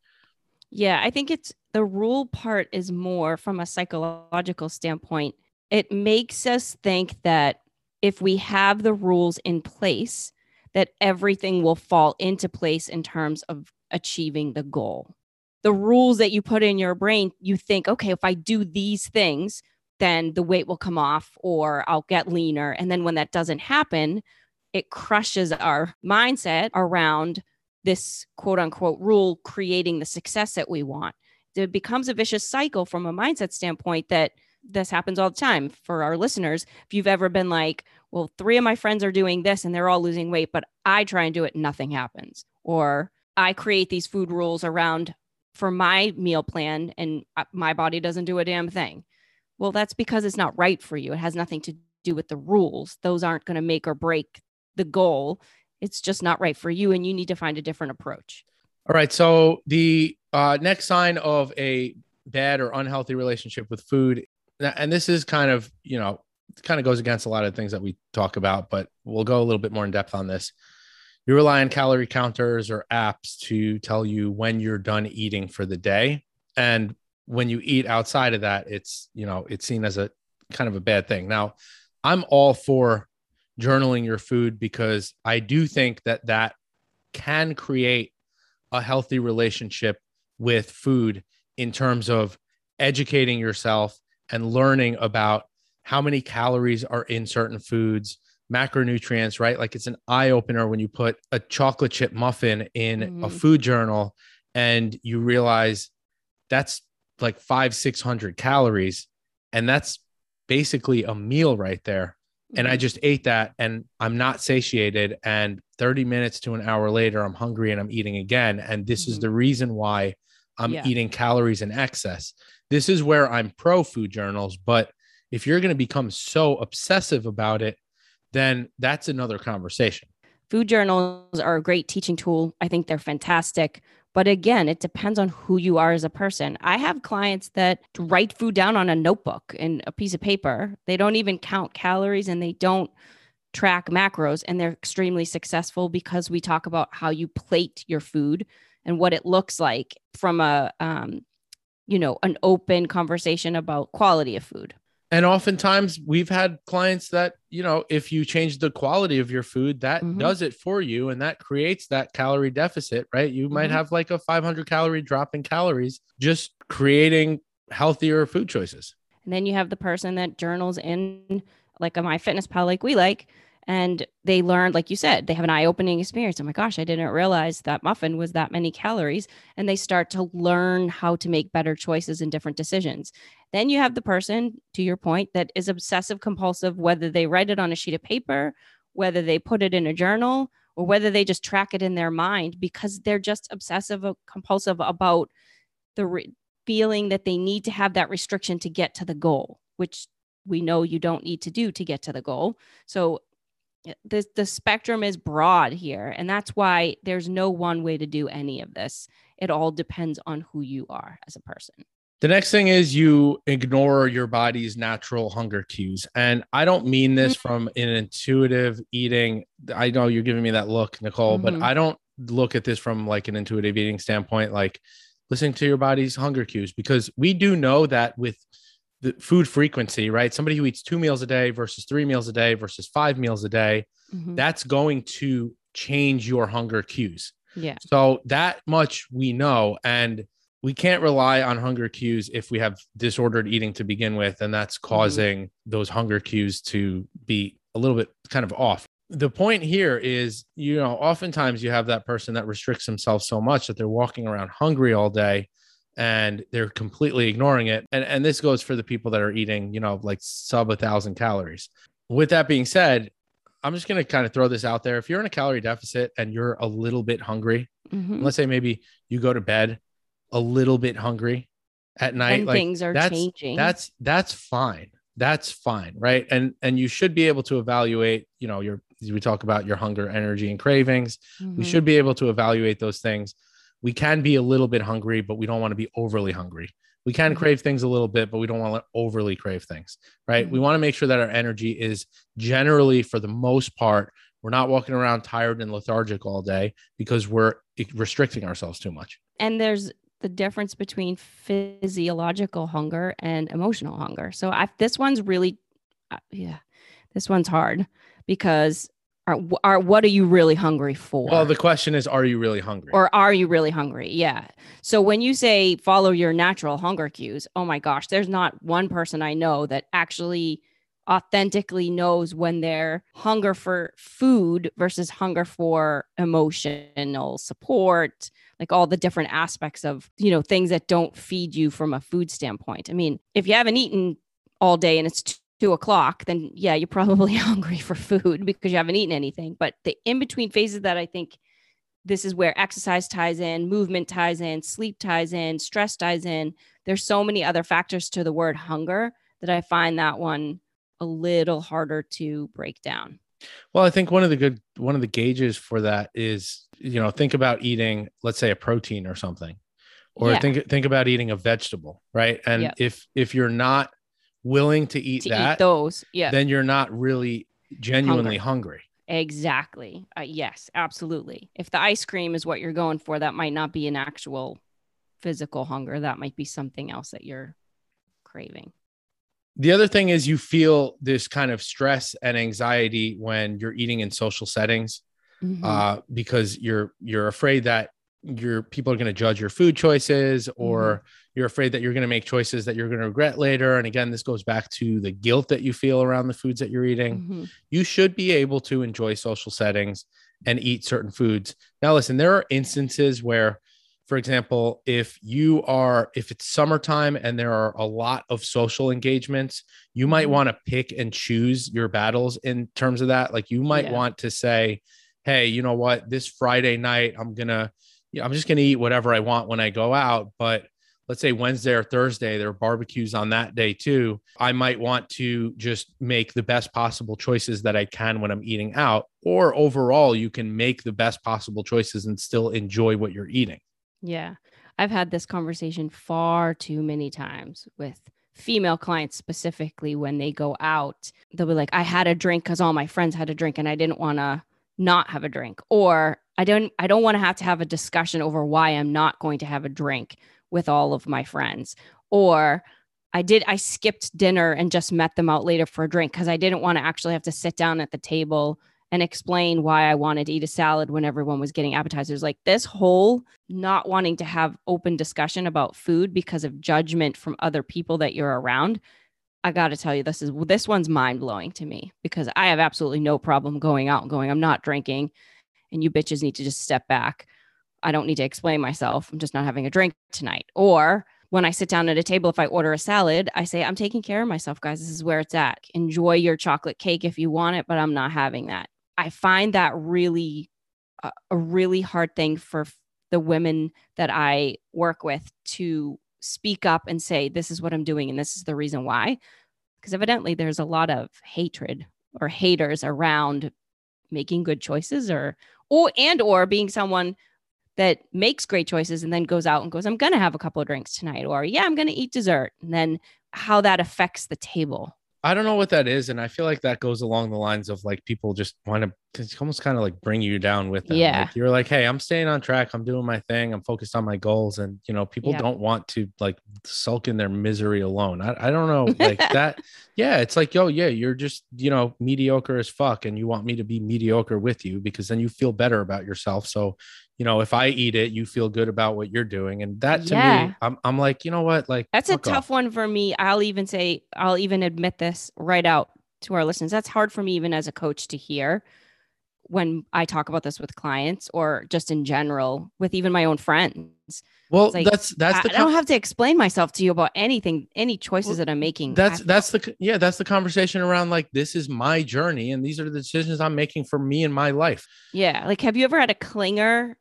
[0.70, 5.34] Yeah, I think it's the rule part is more from a psychological standpoint.
[5.70, 7.60] It makes us think that
[8.00, 10.32] if we have the rules in place,
[10.74, 15.14] that everything will fall into place in terms of achieving the goal.
[15.62, 19.08] The rules that you put in your brain, you think, okay, if I do these
[19.08, 19.62] things,
[20.00, 22.72] then the weight will come off or I'll get leaner.
[22.72, 24.22] And then when that doesn't happen,
[24.72, 27.42] it crushes our mindset around
[27.84, 31.14] this quote unquote rule creating the success that we want.
[31.54, 34.32] It becomes a vicious cycle from a mindset standpoint that
[34.66, 36.64] this happens all the time for our listeners.
[36.86, 39.88] If you've ever been like, well, three of my friends are doing this and they're
[39.88, 42.44] all losing weight, but I try and do it, nothing happens.
[42.62, 45.14] Or I create these food rules around
[45.54, 49.04] for my meal plan and uh, my body doesn't do a damn thing.
[49.58, 51.12] Well, that's because it's not right for you.
[51.12, 52.98] It has nothing to do with the rules.
[53.02, 54.40] Those aren't going to make or break
[54.76, 55.40] the goal.
[55.80, 58.44] It's just not right for you, and you need to find a different approach.
[58.88, 59.12] All right.
[59.12, 61.94] So the uh, next sign of a
[62.26, 64.24] bad or unhealthy relationship with food,
[64.60, 66.20] and this is kind of you know
[66.62, 69.40] kind of goes against a lot of things that we talk about, but we'll go
[69.40, 70.52] a little bit more in depth on this.
[71.26, 75.64] You rely on calorie counters or apps to tell you when you're done eating for
[75.64, 76.24] the day.
[76.56, 76.94] And
[77.26, 80.10] when you eat outside of that, it's, you know, it's seen as a
[80.52, 81.28] kind of a bad thing.
[81.28, 81.54] Now,
[82.02, 83.08] I'm all for
[83.60, 86.54] journaling your food because I do think that that
[87.12, 88.12] can create
[88.72, 89.98] a healthy relationship
[90.38, 91.22] with food
[91.56, 92.38] in terms of
[92.78, 93.98] educating yourself
[94.30, 95.44] and learning about
[95.82, 98.18] how many calories are in certain foods,
[98.52, 99.58] macronutrients, right?
[99.58, 103.24] Like it's an eye opener when you put a chocolate chip muffin in Mhm.
[103.24, 104.16] a food journal
[104.54, 105.90] and you realize
[106.48, 106.82] that's
[107.20, 109.06] like five, 600 calories.
[109.52, 109.98] And that's
[110.48, 112.16] basically a meal right there.
[112.54, 115.16] And I just ate that and I'm not satiated.
[115.24, 118.60] And 30 minutes to an hour later, I'm hungry and I'm eating again.
[118.60, 119.20] And this is Mhm.
[119.22, 120.14] the reason why
[120.58, 120.86] I'm Yeah.
[120.86, 122.34] eating calories in excess.
[122.70, 124.56] This is where I'm pro food journals.
[124.58, 124.90] But
[125.30, 127.78] if you're going to become so obsessive about it,
[128.32, 130.08] then that's another conversation.
[130.50, 132.54] food journals are a great teaching tool.
[132.60, 133.80] I think they're fantastic.
[134.14, 136.58] But again, it depends on who you are as a person.
[136.60, 140.76] I have clients that write food down on a notebook and a piece of paper.
[140.86, 142.90] They don't even count calories and they don't
[143.54, 144.42] track macros.
[144.46, 148.46] And they're extremely successful because we talk about how you plate your food
[148.84, 151.24] and what it looks like from a, um,
[151.86, 154.74] you know, an open conversation about quality of food.
[155.12, 159.42] And oftentimes we've had clients that, you know, if you change the quality of your
[159.42, 160.18] food, that Mhm.
[160.18, 163.30] does it for you and that creates that calorie deficit, right?
[163.30, 163.74] You might Mhm.
[163.74, 168.94] have like a 500 calorie drop in calories just creating healthier food choices.
[169.24, 171.42] And then you have the person that journals in
[171.78, 173.26] like a my fitness pal like we like
[173.66, 176.40] and they learn like you said they have an eye-opening experience.
[176.40, 179.28] Oh my gosh i didn't realize that muffin was that many calories.
[179.56, 183.12] And they start to learn how to make better choices and different decisions.
[183.52, 187.50] Then you have the person to your point that is obsessive compulsive whether they write
[187.50, 188.54] it on a sheet of paper
[188.94, 192.10] whether they put it in a journal or whether they just track it in their
[192.10, 195.30] mind because they're just obsessive uh, compulsive about
[195.96, 196.34] the re-
[196.66, 200.06] feeling that they need to have that restriction to get to the goal, which
[200.46, 202.58] we know you don't need to do to get to the goal.
[202.86, 203.20] So
[204.04, 208.28] the the spectrum is broad here, and that's why there's no one way to do
[208.28, 209.08] any of this.
[209.38, 211.74] It all depends on who you are as a person.
[212.20, 216.06] The next thing is you ignore your body's natural hunger cues.
[216.14, 219.44] And I don't mean this from an intuitive eating.
[219.74, 221.62] I know you're giving me that look, Nicole, but Mhm.
[221.62, 224.80] I don't look at this from like an intuitive eating standpoint, like
[225.30, 228.36] listening to your body's hunger cues, because we do know that with
[229.02, 230.32] the food frequency, right?
[230.32, 233.44] Somebody who eats two meals a day versus three meals a day versus five meals
[233.44, 233.84] a day,
[234.14, 234.36] Mhm.
[234.36, 237.32] that's going to change your hunger cues.
[237.56, 237.76] Yeah.
[237.80, 239.76] So that much we know.
[239.84, 240.24] And
[240.62, 244.40] we can't rely on hunger cues if we have disordered eating to begin with.
[244.40, 248.86] And that's causing those hunger cues to be a little bit kind of off.
[249.10, 253.40] The point here is, you know, oftentimes you have that person that restricts themselves so
[253.40, 255.48] much that they're walking around hungry all day
[255.96, 257.86] and they're completely ignoring it.
[257.92, 260.76] And, and this goes for the people that are eating, you know, like sub a
[260.76, 261.68] thousand calories.
[262.08, 263.10] With that being said,
[263.62, 264.98] I'm just going to kind of throw this out there.
[264.98, 268.22] If you're in a calorie deficit and you're a little bit hungry, Mhm.
[268.22, 269.78] let's say maybe you go to bed
[270.32, 271.48] a little bit hungry
[271.98, 273.54] at night And like things are that's changing.
[273.56, 274.86] that's that's fine
[275.18, 279.20] that's fine right and and you should be able to evaluate you know your we
[279.20, 281.66] talk about your hunger energy and cravings we Mhm.
[281.66, 283.34] should be able to evaluate those things
[283.82, 286.68] we can be a little bit hungry but we don't want to be overly hungry
[287.04, 287.38] we can Mhm.
[287.38, 290.58] crave things a little bit but we don't want to overly crave things right we
[290.58, 290.62] Mhm.
[290.62, 294.68] want to make sure that our energy is generally for the most part we're not
[294.68, 297.54] walking around tired and lethargic all day because we're
[297.94, 304.30] restricting ourselves too much and there's the difference between physiological hunger and emotional hunger.
[304.30, 305.58] So I, this one's really,
[306.12, 306.58] uh, yeah,
[307.12, 307.88] this one's hard
[308.26, 308.88] because
[309.26, 311.28] are, are what are you really hungry for?
[311.30, 312.90] Well, the question is, are you really hungry?
[312.92, 314.10] or are you really hungry?
[314.10, 314.46] Yeah.
[314.82, 318.88] So when you say follow your natural hunger cues, oh my gosh, there's not one
[318.88, 320.60] person I know that actually
[321.08, 328.30] authentically knows when their hunger for food versus hunger for emotional support,
[328.60, 332.00] like all the different aspects of, you know, things that don't feed you from a
[332.00, 332.88] food standpoint.
[332.88, 334.16] I mean, if you haven't eaten
[334.60, 338.78] all day and it's two o'clock, then yeah, you're probably hungry for food because you
[338.78, 339.54] haven't eaten anything.
[339.56, 341.38] But the in between phases that I think
[342.04, 346.54] this is where exercise ties in, movement ties in, sleep ties in, stress ties in.
[346.84, 350.58] There's so many other factors to the word hunger that I find that one
[350.98, 353.20] a little harder to break down.
[353.72, 357.00] Well, I think one of the good one of the gauges for that is, you
[357.00, 359.54] know, think about eating, let's say a protein or something.
[360.16, 360.40] Or Yeah.
[360.40, 362.40] think think about eating a vegetable, right?
[362.46, 362.72] And Yeah.
[362.78, 363.92] if if you're not
[364.44, 367.46] willing to eat To that, eat those, yeah, then you're not really
[367.80, 368.82] genuinely hungry.
[369.08, 370.06] exactly.
[370.16, 371.50] Uh, yes, absolutely.
[371.54, 374.58] If the ice cream is what you're going for, that might not be an actual
[375.22, 376.00] physical hunger.
[376.00, 377.54] That might be something else that you're
[378.24, 378.72] craving.
[379.56, 384.00] The other thing is you feel this kind of stress and anxiety when you're eating
[384.00, 385.02] in social settings.
[385.42, 385.64] Mhm.
[385.64, 387.90] uh, because you're you're afraid that
[388.22, 391.06] your people are going to judge your food choices or mm-hmm.
[391.34, 393.86] you're afraid that you're going to make choices that you're going to regret later and
[393.86, 396.84] again this goes back to the guilt that you feel around the foods that you're
[396.84, 397.44] eating mm-hmm.
[397.70, 400.04] you should be able to enjoy social settings
[400.46, 403.60] and eat certain foods now listen there are instances where
[404.06, 408.92] for example if you are if it's summertime and there are a lot of social
[408.92, 410.32] engagements you might mm-hmm.
[410.32, 413.92] want to pick and choose your battles in terms of that like you might yeah.
[413.92, 414.80] want to say
[415.24, 417.34] hey you know what this friday night i'm
[418.12, 420.32] yeah, I'm just going to eat whatever I want when I go out.
[420.38, 420.66] But
[421.08, 424.20] let's say Wednesday or Thursday, there are barbecues on that day too.
[424.38, 428.44] I might want to just make the best possible choices that I can when I'm
[428.44, 429.06] eating out.
[429.24, 433.60] Or overall, you can make the best possible choices and still enjoy what you're eating.
[434.00, 434.34] Yeah.
[434.78, 438.00] I've had this conversation far too many times with
[438.34, 441.12] female clients specifically when they go out.
[441.34, 443.68] They'll be like, I had a drink because all my friends had a drink and
[443.68, 444.42] I didn't want to
[444.78, 445.60] not have a drink.
[445.68, 448.92] Or I don't I don't want to have to have a discussion over why I'm
[448.92, 450.16] not going to have a drink
[450.50, 451.76] with all of my friends.
[452.10, 452.62] Or
[453.12, 456.28] I did I skipped dinner and just met them out later for a drink cuz
[456.28, 458.58] I didn't want to actually have to sit down at the table
[458.90, 462.22] and explain why I wanted to eat a salad when everyone was getting appetizers.
[462.22, 467.36] Like this whole not wanting to have open discussion about food because of judgment from
[467.38, 468.80] other people that you're around
[469.44, 472.48] I got to tell you this is this one's mind blowing to me because I
[472.48, 475.10] have absolutely no problem going out and going I'm not drinking
[475.72, 477.26] and you bitches need to just step back.
[477.82, 479.10] I don't need to explain myself.
[479.12, 480.46] I'm just not having a drink tonight.
[480.54, 483.64] Or when I sit down at a table, if I order a salad, I say,
[483.64, 484.80] I'm taking care of myself, guys.
[484.80, 485.58] This is where it's at.
[485.74, 488.68] Enjoy your chocolate cake if you want it, but I'm not having that.
[488.98, 490.50] I find that really
[491.02, 492.66] uh, a really hard thing for
[493.10, 497.84] the women that I work with to speak up and say, This is what I'm
[497.84, 499.18] doing, and this is the reason why.
[499.80, 501.86] Because evidently, there's a lot of hatred
[502.20, 503.50] or haters around
[504.10, 505.36] making good choices or
[505.72, 507.16] or and or being someone
[507.78, 510.38] that makes great choices and then goes out and goes i'm going to have a
[510.38, 513.00] couple of drinks tonight or yeah i'm going to eat dessert and then
[513.32, 516.62] how that affects the table I don't know what that is, and I feel like
[516.62, 519.82] that goes along the lines of like people just want to it's almost kind of
[519.82, 520.96] like bring you down with them.
[520.96, 522.70] Yeah, like you're like, hey, I'm staying on track.
[522.72, 523.52] I'm doing my thing.
[523.52, 525.38] I'm focused on my goals, and you know, people yeah.
[525.38, 528.22] don't want to like sulk in their misery alone.
[528.22, 529.58] I, I don't know like that.
[529.94, 533.44] Yeah, it's like, yo, yeah, you're just you know mediocre as fuck, and you want
[533.44, 536.46] me to be mediocre with you because then you feel better about yourself.
[536.46, 536.78] So
[537.22, 539.62] you know, if I eat it, you feel good about what you're doing.
[539.62, 540.46] And that to yeah.
[540.48, 541.68] me, I'm, I'm like, you know what?
[541.68, 542.50] Like, that's a tough off.
[542.50, 543.14] one for me.
[543.16, 545.90] I'll even say, I'll even admit this right out
[546.22, 546.72] to our listeners.
[546.72, 548.64] That's hard for me, even as a coach, to hear
[549.44, 553.36] when I talk about this with clients or just in general with even my own
[553.36, 554.24] friends.
[554.50, 556.90] Well, like, that's that's I, the com- I don't have to explain myself to you
[556.90, 558.92] about anything, any choices well, that I'm making.
[558.92, 562.78] That's that's the yeah, that's the conversation around like this is my journey and these
[562.78, 564.86] are the decisions I'm making for me in my life.
[565.14, 566.96] Yeah, like have you ever had a clinger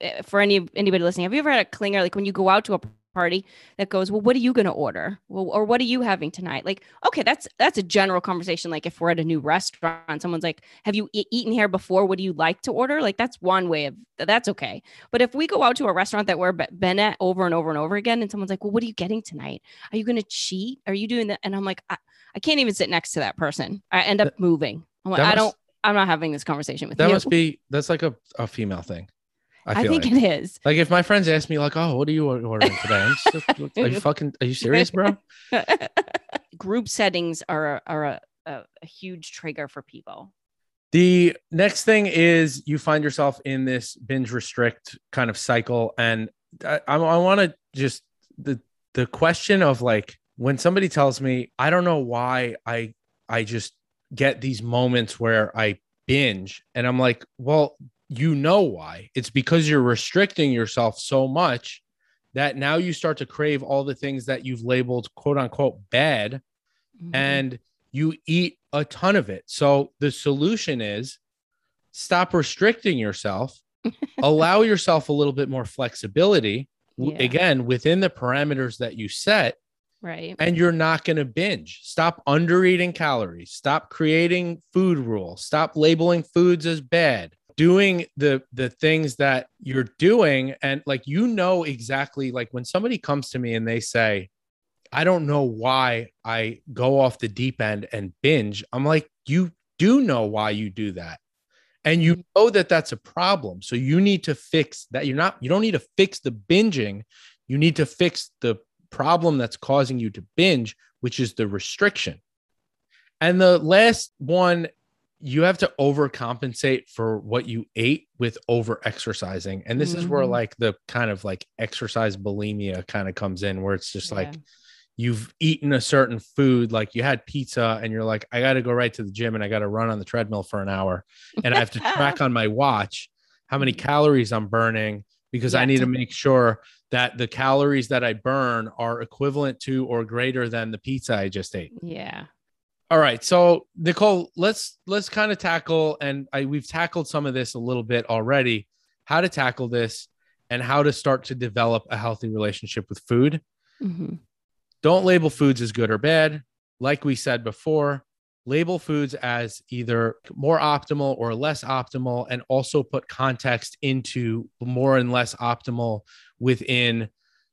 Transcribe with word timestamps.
eh, 0.00 0.22
for 0.22 0.40
any 0.40 0.68
anybody 0.74 1.02
listening? 1.04 1.24
Have 1.24 1.34
you 1.34 1.40
ever 1.40 1.50
had 1.50 1.66
a 1.66 1.70
clinger 1.70 2.00
like 2.00 2.14
when 2.14 2.24
you 2.24 2.32
go 2.32 2.48
out 2.48 2.64
to 2.66 2.74
a 2.74 2.80
party 3.18 3.44
that 3.78 3.88
goes, 3.88 4.12
well, 4.12 4.20
what 4.20 4.36
are 4.36 4.38
you 4.38 4.52
going 4.52 4.64
to 4.64 4.70
order? 4.70 5.18
Well, 5.28 5.46
or 5.46 5.64
what 5.64 5.80
are 5.80 5.90
you 5.92 6.02
having 6.02 6.30
tonight? 6.30 6.64
Like, 6.64 6.84
okay, 7.06 7.24
that's 7.24 7.48
that's 7.58 7.76
a 7.76 7.82
general 7.82 8.20
conversation. 8.20 8.70
Like 8.70 8.86
if 8.86 9.00
we're 9.00 9.10
at 9.10 9.18
a 9.18 9.24
new 9.24 9.40
restaurant, 9.40 10.22
someone's 10.22 10.44
like, 10.44 10.62
have 10.84 10.94
you 10.94 11.08
e- 11.12 11.24
eaten 11.32 11.52
here 11.52 11.66
before? 11.66 12.06
What 12.06 12.18
do 12.18 12.24
you 12.24 12.32
like 12.32 12.62
to 12.62 12.72
order? 12.72 13.00
Like 13.00 13.16
that's 13.16 13.40
one 13.40 13.68
way 13.68 13.86
of 13.86 13.96
that's 14.18 14.48
okay. 14.48 14.82
But 15.10 15.20
if 15.20 15.34
we 15.34 15.48
go 15.48 15.64
out 15.64 15.74
to 15.76 15.86
a 15.86 15.92
restaurant 15.92 16.28
that 16.28 16.38
we're 16.38 16.52
been 16.52 17.00
at 17.00 17.16
over 17.18 17.44
and 17.44 17.54
over 17.54 17.70
and 17.70 17.78
over 17.78 17.96
again, 17.96 18.22
and 18.22 18.30
someone's 18.30 18.50
like, 18.50 18.62
well, 18.62 18.70
what 18.70 18.84
are 18.84 18.86
you 18.86 18.92
getting 18.92 19.22
tonight? 19.22 19.62
Are 19.92 19.98
you 19.98 20.04
going 20.04 20.16
to 20.16 20.28
cheat? 20.28 20.78
Are 20.86 20.94
you 20.94 21.08
doing 21.08 21.26
that? 21.28 21.40
And 21.42 21.56
I'm 21.56 21.64
like, 21.64 21.82
I, 21.90 21.96
I 22.36 22.38
can't 22.38 22.60
even 22.60 22.74
sit 22.74 22.88
next 22.88 23.12
to 23.12 23.20
that 23.20 23.36
person. 23.36 23.82
I 23.90 24.02
end 24.02 24.20
up 24.20 24.38
moving. 24.38 24.84
I'm 25.04 25.10
like, 25.10 25.20
I 25.20 25.34
don't. 25.34 25.54
I'm 25.84 25.94
not 25.94 26.08
having 26.08 26.32
this 26.32 26.44
conversation 26.44 26.88
with 26.88 26.98
that 26.98 27.04
you. 27.04 27.08
That 27.08 27.14
must 27.14 27.30
be 27.30 27.60
that's 27.70 27.88
like 27.88 28.02
a, 28.02 28.14
a 28.38 28.46
female 28.46 28.82
thing. 28.82 29.08
I, 29.68 29.80
I 29.82 29.86
think 29.86 30.04
like. 30.04 30.12
it 30.14 30.42
is. 30.42 30.58
Like 30.64 30.78
if 30.78 30.88
my 30.88 31.02
friends 31.02 31.28
ask 31.28 31.50
me, 31.50 31.58
like, 31.58 31.76
"Oh, 31.76 31.96
what 31.96 32.08
are 32.08 32.12
you 32.12 32.28
ordering 32.30 32.76
today?" 32.82 33.12
Just, 33.32 33.48
are 33.78 33.86
you 33.86 34.00
fucking? 34.00 34.34
Are 34.40 34.46
you 34.46 34.54
serious, 34.54 34.90
bro? 34.90 35.16
Group 36.58 36.88
settings 36.88 37.42
are 37.48 37.82
are 37.86 38.04
a, 38.04 38.20
a, 38.46 38.64
a 38.82 38.86
huge 38.86 39.32
trigger 39.32 39.68
for 39.68 39.82
people. 39.82 40.32
The 40.92 41.36
next 41.50 41.84
thing 41.84 42.06
is 42.06 42.62
you 42.66 42.78
find 42.78 43.04
yourself 43.04 43.40
in 43.44 43.66
this 43.66 43.94
binge 43.94 44.32
restrict 44.32 44.98
kind 45.12 45.28
of 45.28 45.36
cycle, 45.36 45.92
and 45.98 46.30
I, 46.64 46.80
I, 46.88 46.96
I 46.96 47.16
want 47.18 47.40
to 47.40 47.54
just 47.76 48.02
the 48.38 48.60
the 48.94 49.06
question 49.06 49.62
of 49.62 49.82
like 49.82 50.16
when 50.36 50.56
somebody 50.56 50.88
tells 50.88 51.20
me, 51.20 51.52
I 51.58 51.68
don't 51.68 51.84
know 51.84 51.98
why 51.98 52.56
I 52.64 52.94
I 53.28 53.44
just 53.44 53.74
get 54.14 54.40
these 54.40 54.62
moments 54.62 55.20
where 55.20 55.54
I 55.56 55.78
binge, 56.06 56.62
and 56.74 56.86
I'm 56.86 56.98
like, 56.98 57.26
well, 57.36 57.76
you 58.08 58.34
know 58.34 58.62
why. 58.62 59.10
It's 59.14 59.30
because 59.30 59.68
you're 59.68 59.82
restricting 59.82 60.50
yourself 60.50 60.98
so 60.98 61.28
much 61.28 61.82
that 62.34 62.56
now 62.56 62.76
you 62.76 62.92
start 62.92 63.18
to 63.18 63.26
crave 63.26 63.62
all 63.62 63.84
the 63.84 63.94
things 63.94 64.26
that 64.26 64.44
you've 64.44 64.62
labeled 64.62 65.14
quote 65.14 65.38
unquote 65.38 65.78
bad 65.90 66.42
mm-hmm. 66.96 67.14
and 67.14 67.58
you 67.90 68.14
eat 68.26 68.58
a 68.72 68.84
ton 68.84 69.16
of 69.16 69.30
it. 69.30 69.44
So 69.46 69.92
the 70.00 70.10
solution 70.10 70.80
is 70.80 71.18
stop 71.92 72.34
restricting 72.34 72.98
yourself, 72.98 73.58
allow 74.22 74.62
yourself 74.62 75.08
a 75.08 75.12
little 75.12 75.32
bit 75.32 75.48
more 75.48 75.64
flexibility 75.64 76.68
yeah. 76.96 77.16
again 77.18 77.66
within 77.66 78.00
the 78.00 78.10
parameters 78.10 78.78
that 78.78 78.96
you 78.96 79.08
set. 79.08 79.56
Right. 80.00 80.36
And 80.38 80.56
you're 80.56 80.70
not 80.70 81.04
going 81.04 81.16
to 81.16 81.24
binge. 81.24 81.80
Stop 81.82 82.22
under 82.24 82.64
eating 82.64 82.92
calories. 82.92 83.50
Stop 83.50 83.90
creating 83.90 84.62
food 84.72 84.98
rules. 84.98 85.44
Stop 85.44 85.76
labeling 85.76 86.22
foods 86.22 86.66
as 86.66 86.80
bad 86.80 87.32
doing 87.58 88.06
the 88.16 88.42
the 88.54 88.70
things 88.70 89.16
that 89.16 89.48
you're 89.60 89.88
doing. 89.98 90.54
And 90.62 90.82
like 90.86 91.06
you 91.06 91.26
know 91.26 91.64
exactly 91.64 92.32
like 92.32 92.48
when 92.52 92.64
somebody 92.64 92.96
comes 92.96 93.28
to 93.30 93.38
me 93.38 93.54
and 93.54 93.68
they 93.68 93.80
say 93.80 94.30
i 94.90 95.04
don't 95.04 95.26
know 95.26 95.42
why 95.42 96.08
i 96.24 96.62
go 96.72 96.98
off 96.98 97.18
the 97.18 97.28
deep 97.28 97.60
end 97.60 97.86
and 97.92 98.14
binge 98.22 98.64
i'm 98.72 98.86
like 98.86 99.06
you 99.26 99.52
do 99.78 100.00
know 100.00 100.24
why 100.24 100.50
you 100.50 100.70
do 100.70 100.92
that. 100.92 101.20
And 101.84 102.02
you 102.02 102.24
know 102.36 102.50
that 102.50 102.68
that's 102.68 102.92
a 102.92 102.96
problem. 102.96 103.62
So 103.62 103.76
you 103.76 104.00
need 104.00 104.24
to 104.24 104.34
fix 104.34 104.86
that. 104.90 105.06
You're 105.06 105.16
not 105.16 105.36
you 105.40 105.48
don't 105.48 105.62
need 105.62 105.72
to 105.72 105.84
fix 105.96 106.20
the 106.20 106.32
binging. 106.32 107.02
You 107.46 107.56
need 107.56 107.76
to 107.76 107.86
fix 107.86 108.30
the 108.40 108.56
problem 108.90 109.38
that's 109.38 109.56
causing 109.56 109.98
you 109.98 110.10
to 110.10 110.24
binge 110.36 110.76
which 111.00 111.20
is 111.20 111.34
the 111.34 111.46
restriction. 111.46 112.20
And 113.20 113.40
the 113.40 113.58
last 113.58 114.12
one 114.18 114.68
you 115.20 115.42
have 115.42 115.58
to 115.58 115.72
overcompensate 115.80 116.88
for 116.88 117.18
what 117.18 117.48
you 117.48 117.66
ate 117.74 118.08
with 118.18 118.38
over 118.48 118.80
exercising. 118.84 119.64
And 119.66 119.80
this 119.80 119.90
mm-hmm. 119.90 119.98
is 120.00 120.06
where 120.06 120.22
mm-hmm. 120.22 120.30
like 120.30 120.56
the 120.56 120.74
kind 120.86 121.10
of 121.10 121.24
like 121.24 121.44
exercise 121.58 122.16
bulimia 122.16 122.86
kind 122.86 123.08
of 123.08 123.14
comes 123.14 123.42
in, 123.42 123.62
where 123.62 123.74
it's 123.74 123.92
just 123.92 124.10
yeah. 124.10 124.16
like 124.16 124.34
you've 124.96 125.32
eaten 125.40 125.72
a 125.72 125.80
certain 125.80 126.18
food, 126.18 126.72
like 126.72 126.94
you 126.94 127.02
had 127.02 127.26
pizza 127.26 127.80
and 127.82 127.92
you're 127.92 128.04
like, 128.04 128.26
I 128.30 128.40
got 128.40 128.54
to 128.54 128.62
go 128.62 128.72
right 128.72 128.92
to 128.94 129.02
the 129.02 129.10
gym 129.10 129.34
and 129.34 129.42
I 129.42 129.48
got 129.48 129.60
to 129.60 129.68
run 129.68 129.90
on 129.90 129.98
the 129.98 130.04
treadmill 130.04 130.42
for 130.42 130.62
an 130.62 130.68
hour 130.68 131.04
and 131.42 131.54
I 131.54 131.58
have 131.58 131.70
to 131.72 131.80
track 131.80 132.20
on 132.20 132.32
my 132.32 132.46
watch 132.46 133.08
how 133.48 133.58
many 133.58 133.72
calories 133.72 134.32
I'm 134.32 134.46
burning 134.46 135.04
because 135.32 135.54
yeah, 135.54 135.60
I 135.60 135.64
need 135.64 135.78
to 135.78 135.86
make 135.86 136.12
sure 136.12 136.60
that 136.90 137.18
the 137.18 137.26
calories 137.26 137.88
that 137.88 138.04
I 138.04 138.12
burn 138.12 138.70
are 138.78 139.02
equivalent 139.02 139.60
to 139.60 139.86
or 139.86 140.04
greater 140.04 140.48
than 140.48 140.70
the 140.70 140.78
pizza 140.78 141.16
I 141.16 141.28
just 141.28 141.54
ate. 141.54 141.72
Yeah. 141.82 142.26
All 142.90 142.98
right. 142.98 143.22
So 143.22 143.66
Nicole, 143.76 144.30
let's 144.36 144.78
let's 144.86 145.10
kind 145.10 145.30
of 145.30 145.38
tackle 145.38 145.98
and 146.00 146.26
I 146.32 146.46
we've 146.46 146.66
tackled 146.66 147.06
some 147.06 147.26
of 147.26 147.34
this 147.34 147.54
a 147.54 147.58
little 147.58 147.82
bit 147.82 148.08
already, 148.08 148.66
how 149.04 149.20
to 149.20 149.28
tackle 149.28 149.68
this 149.68 150.08
and 150.48 150.62
how 150.62 150.82
to 150.82 150.92
start 150.92 151.24
to 151.24 151.34
develop 151.34 151.84
a 151.90 151.96
healthy 151.96 152.28
relationship 152.28 152.86
with 152.88 153.00
food. 153.00 153.42
Mm-hmm. 153.82 154.14
Don't 154.82 155.04
label 155.04 155.28
foods 155.28 155.60
as 155.60 155.72
good 155.72 155.90
or 155.90 155.98
bad. 155.98 156.42
Like 156.80 157.04
we 157.04 157.14
said 157.14 157.44
before, 157.44 158.04
label 158.46 158.78
foods 158.78 159.12
as 159.14 159.60
either 159.68 160.16
more 160.34 160.58
optimal 160.58 161.16
or 161.18 161.34
less 161.34 161.64
optimal, 161.64 162.26
and 162.30 162.42
also 162.48 162.82
put 162.82 163.08
context 163.08 163.76
into 163.82 164.48
more 164.60 164.96
and 164.96 165.12
less 165.12 165.34
optimal 165.34 166.00
within 166.38 167.08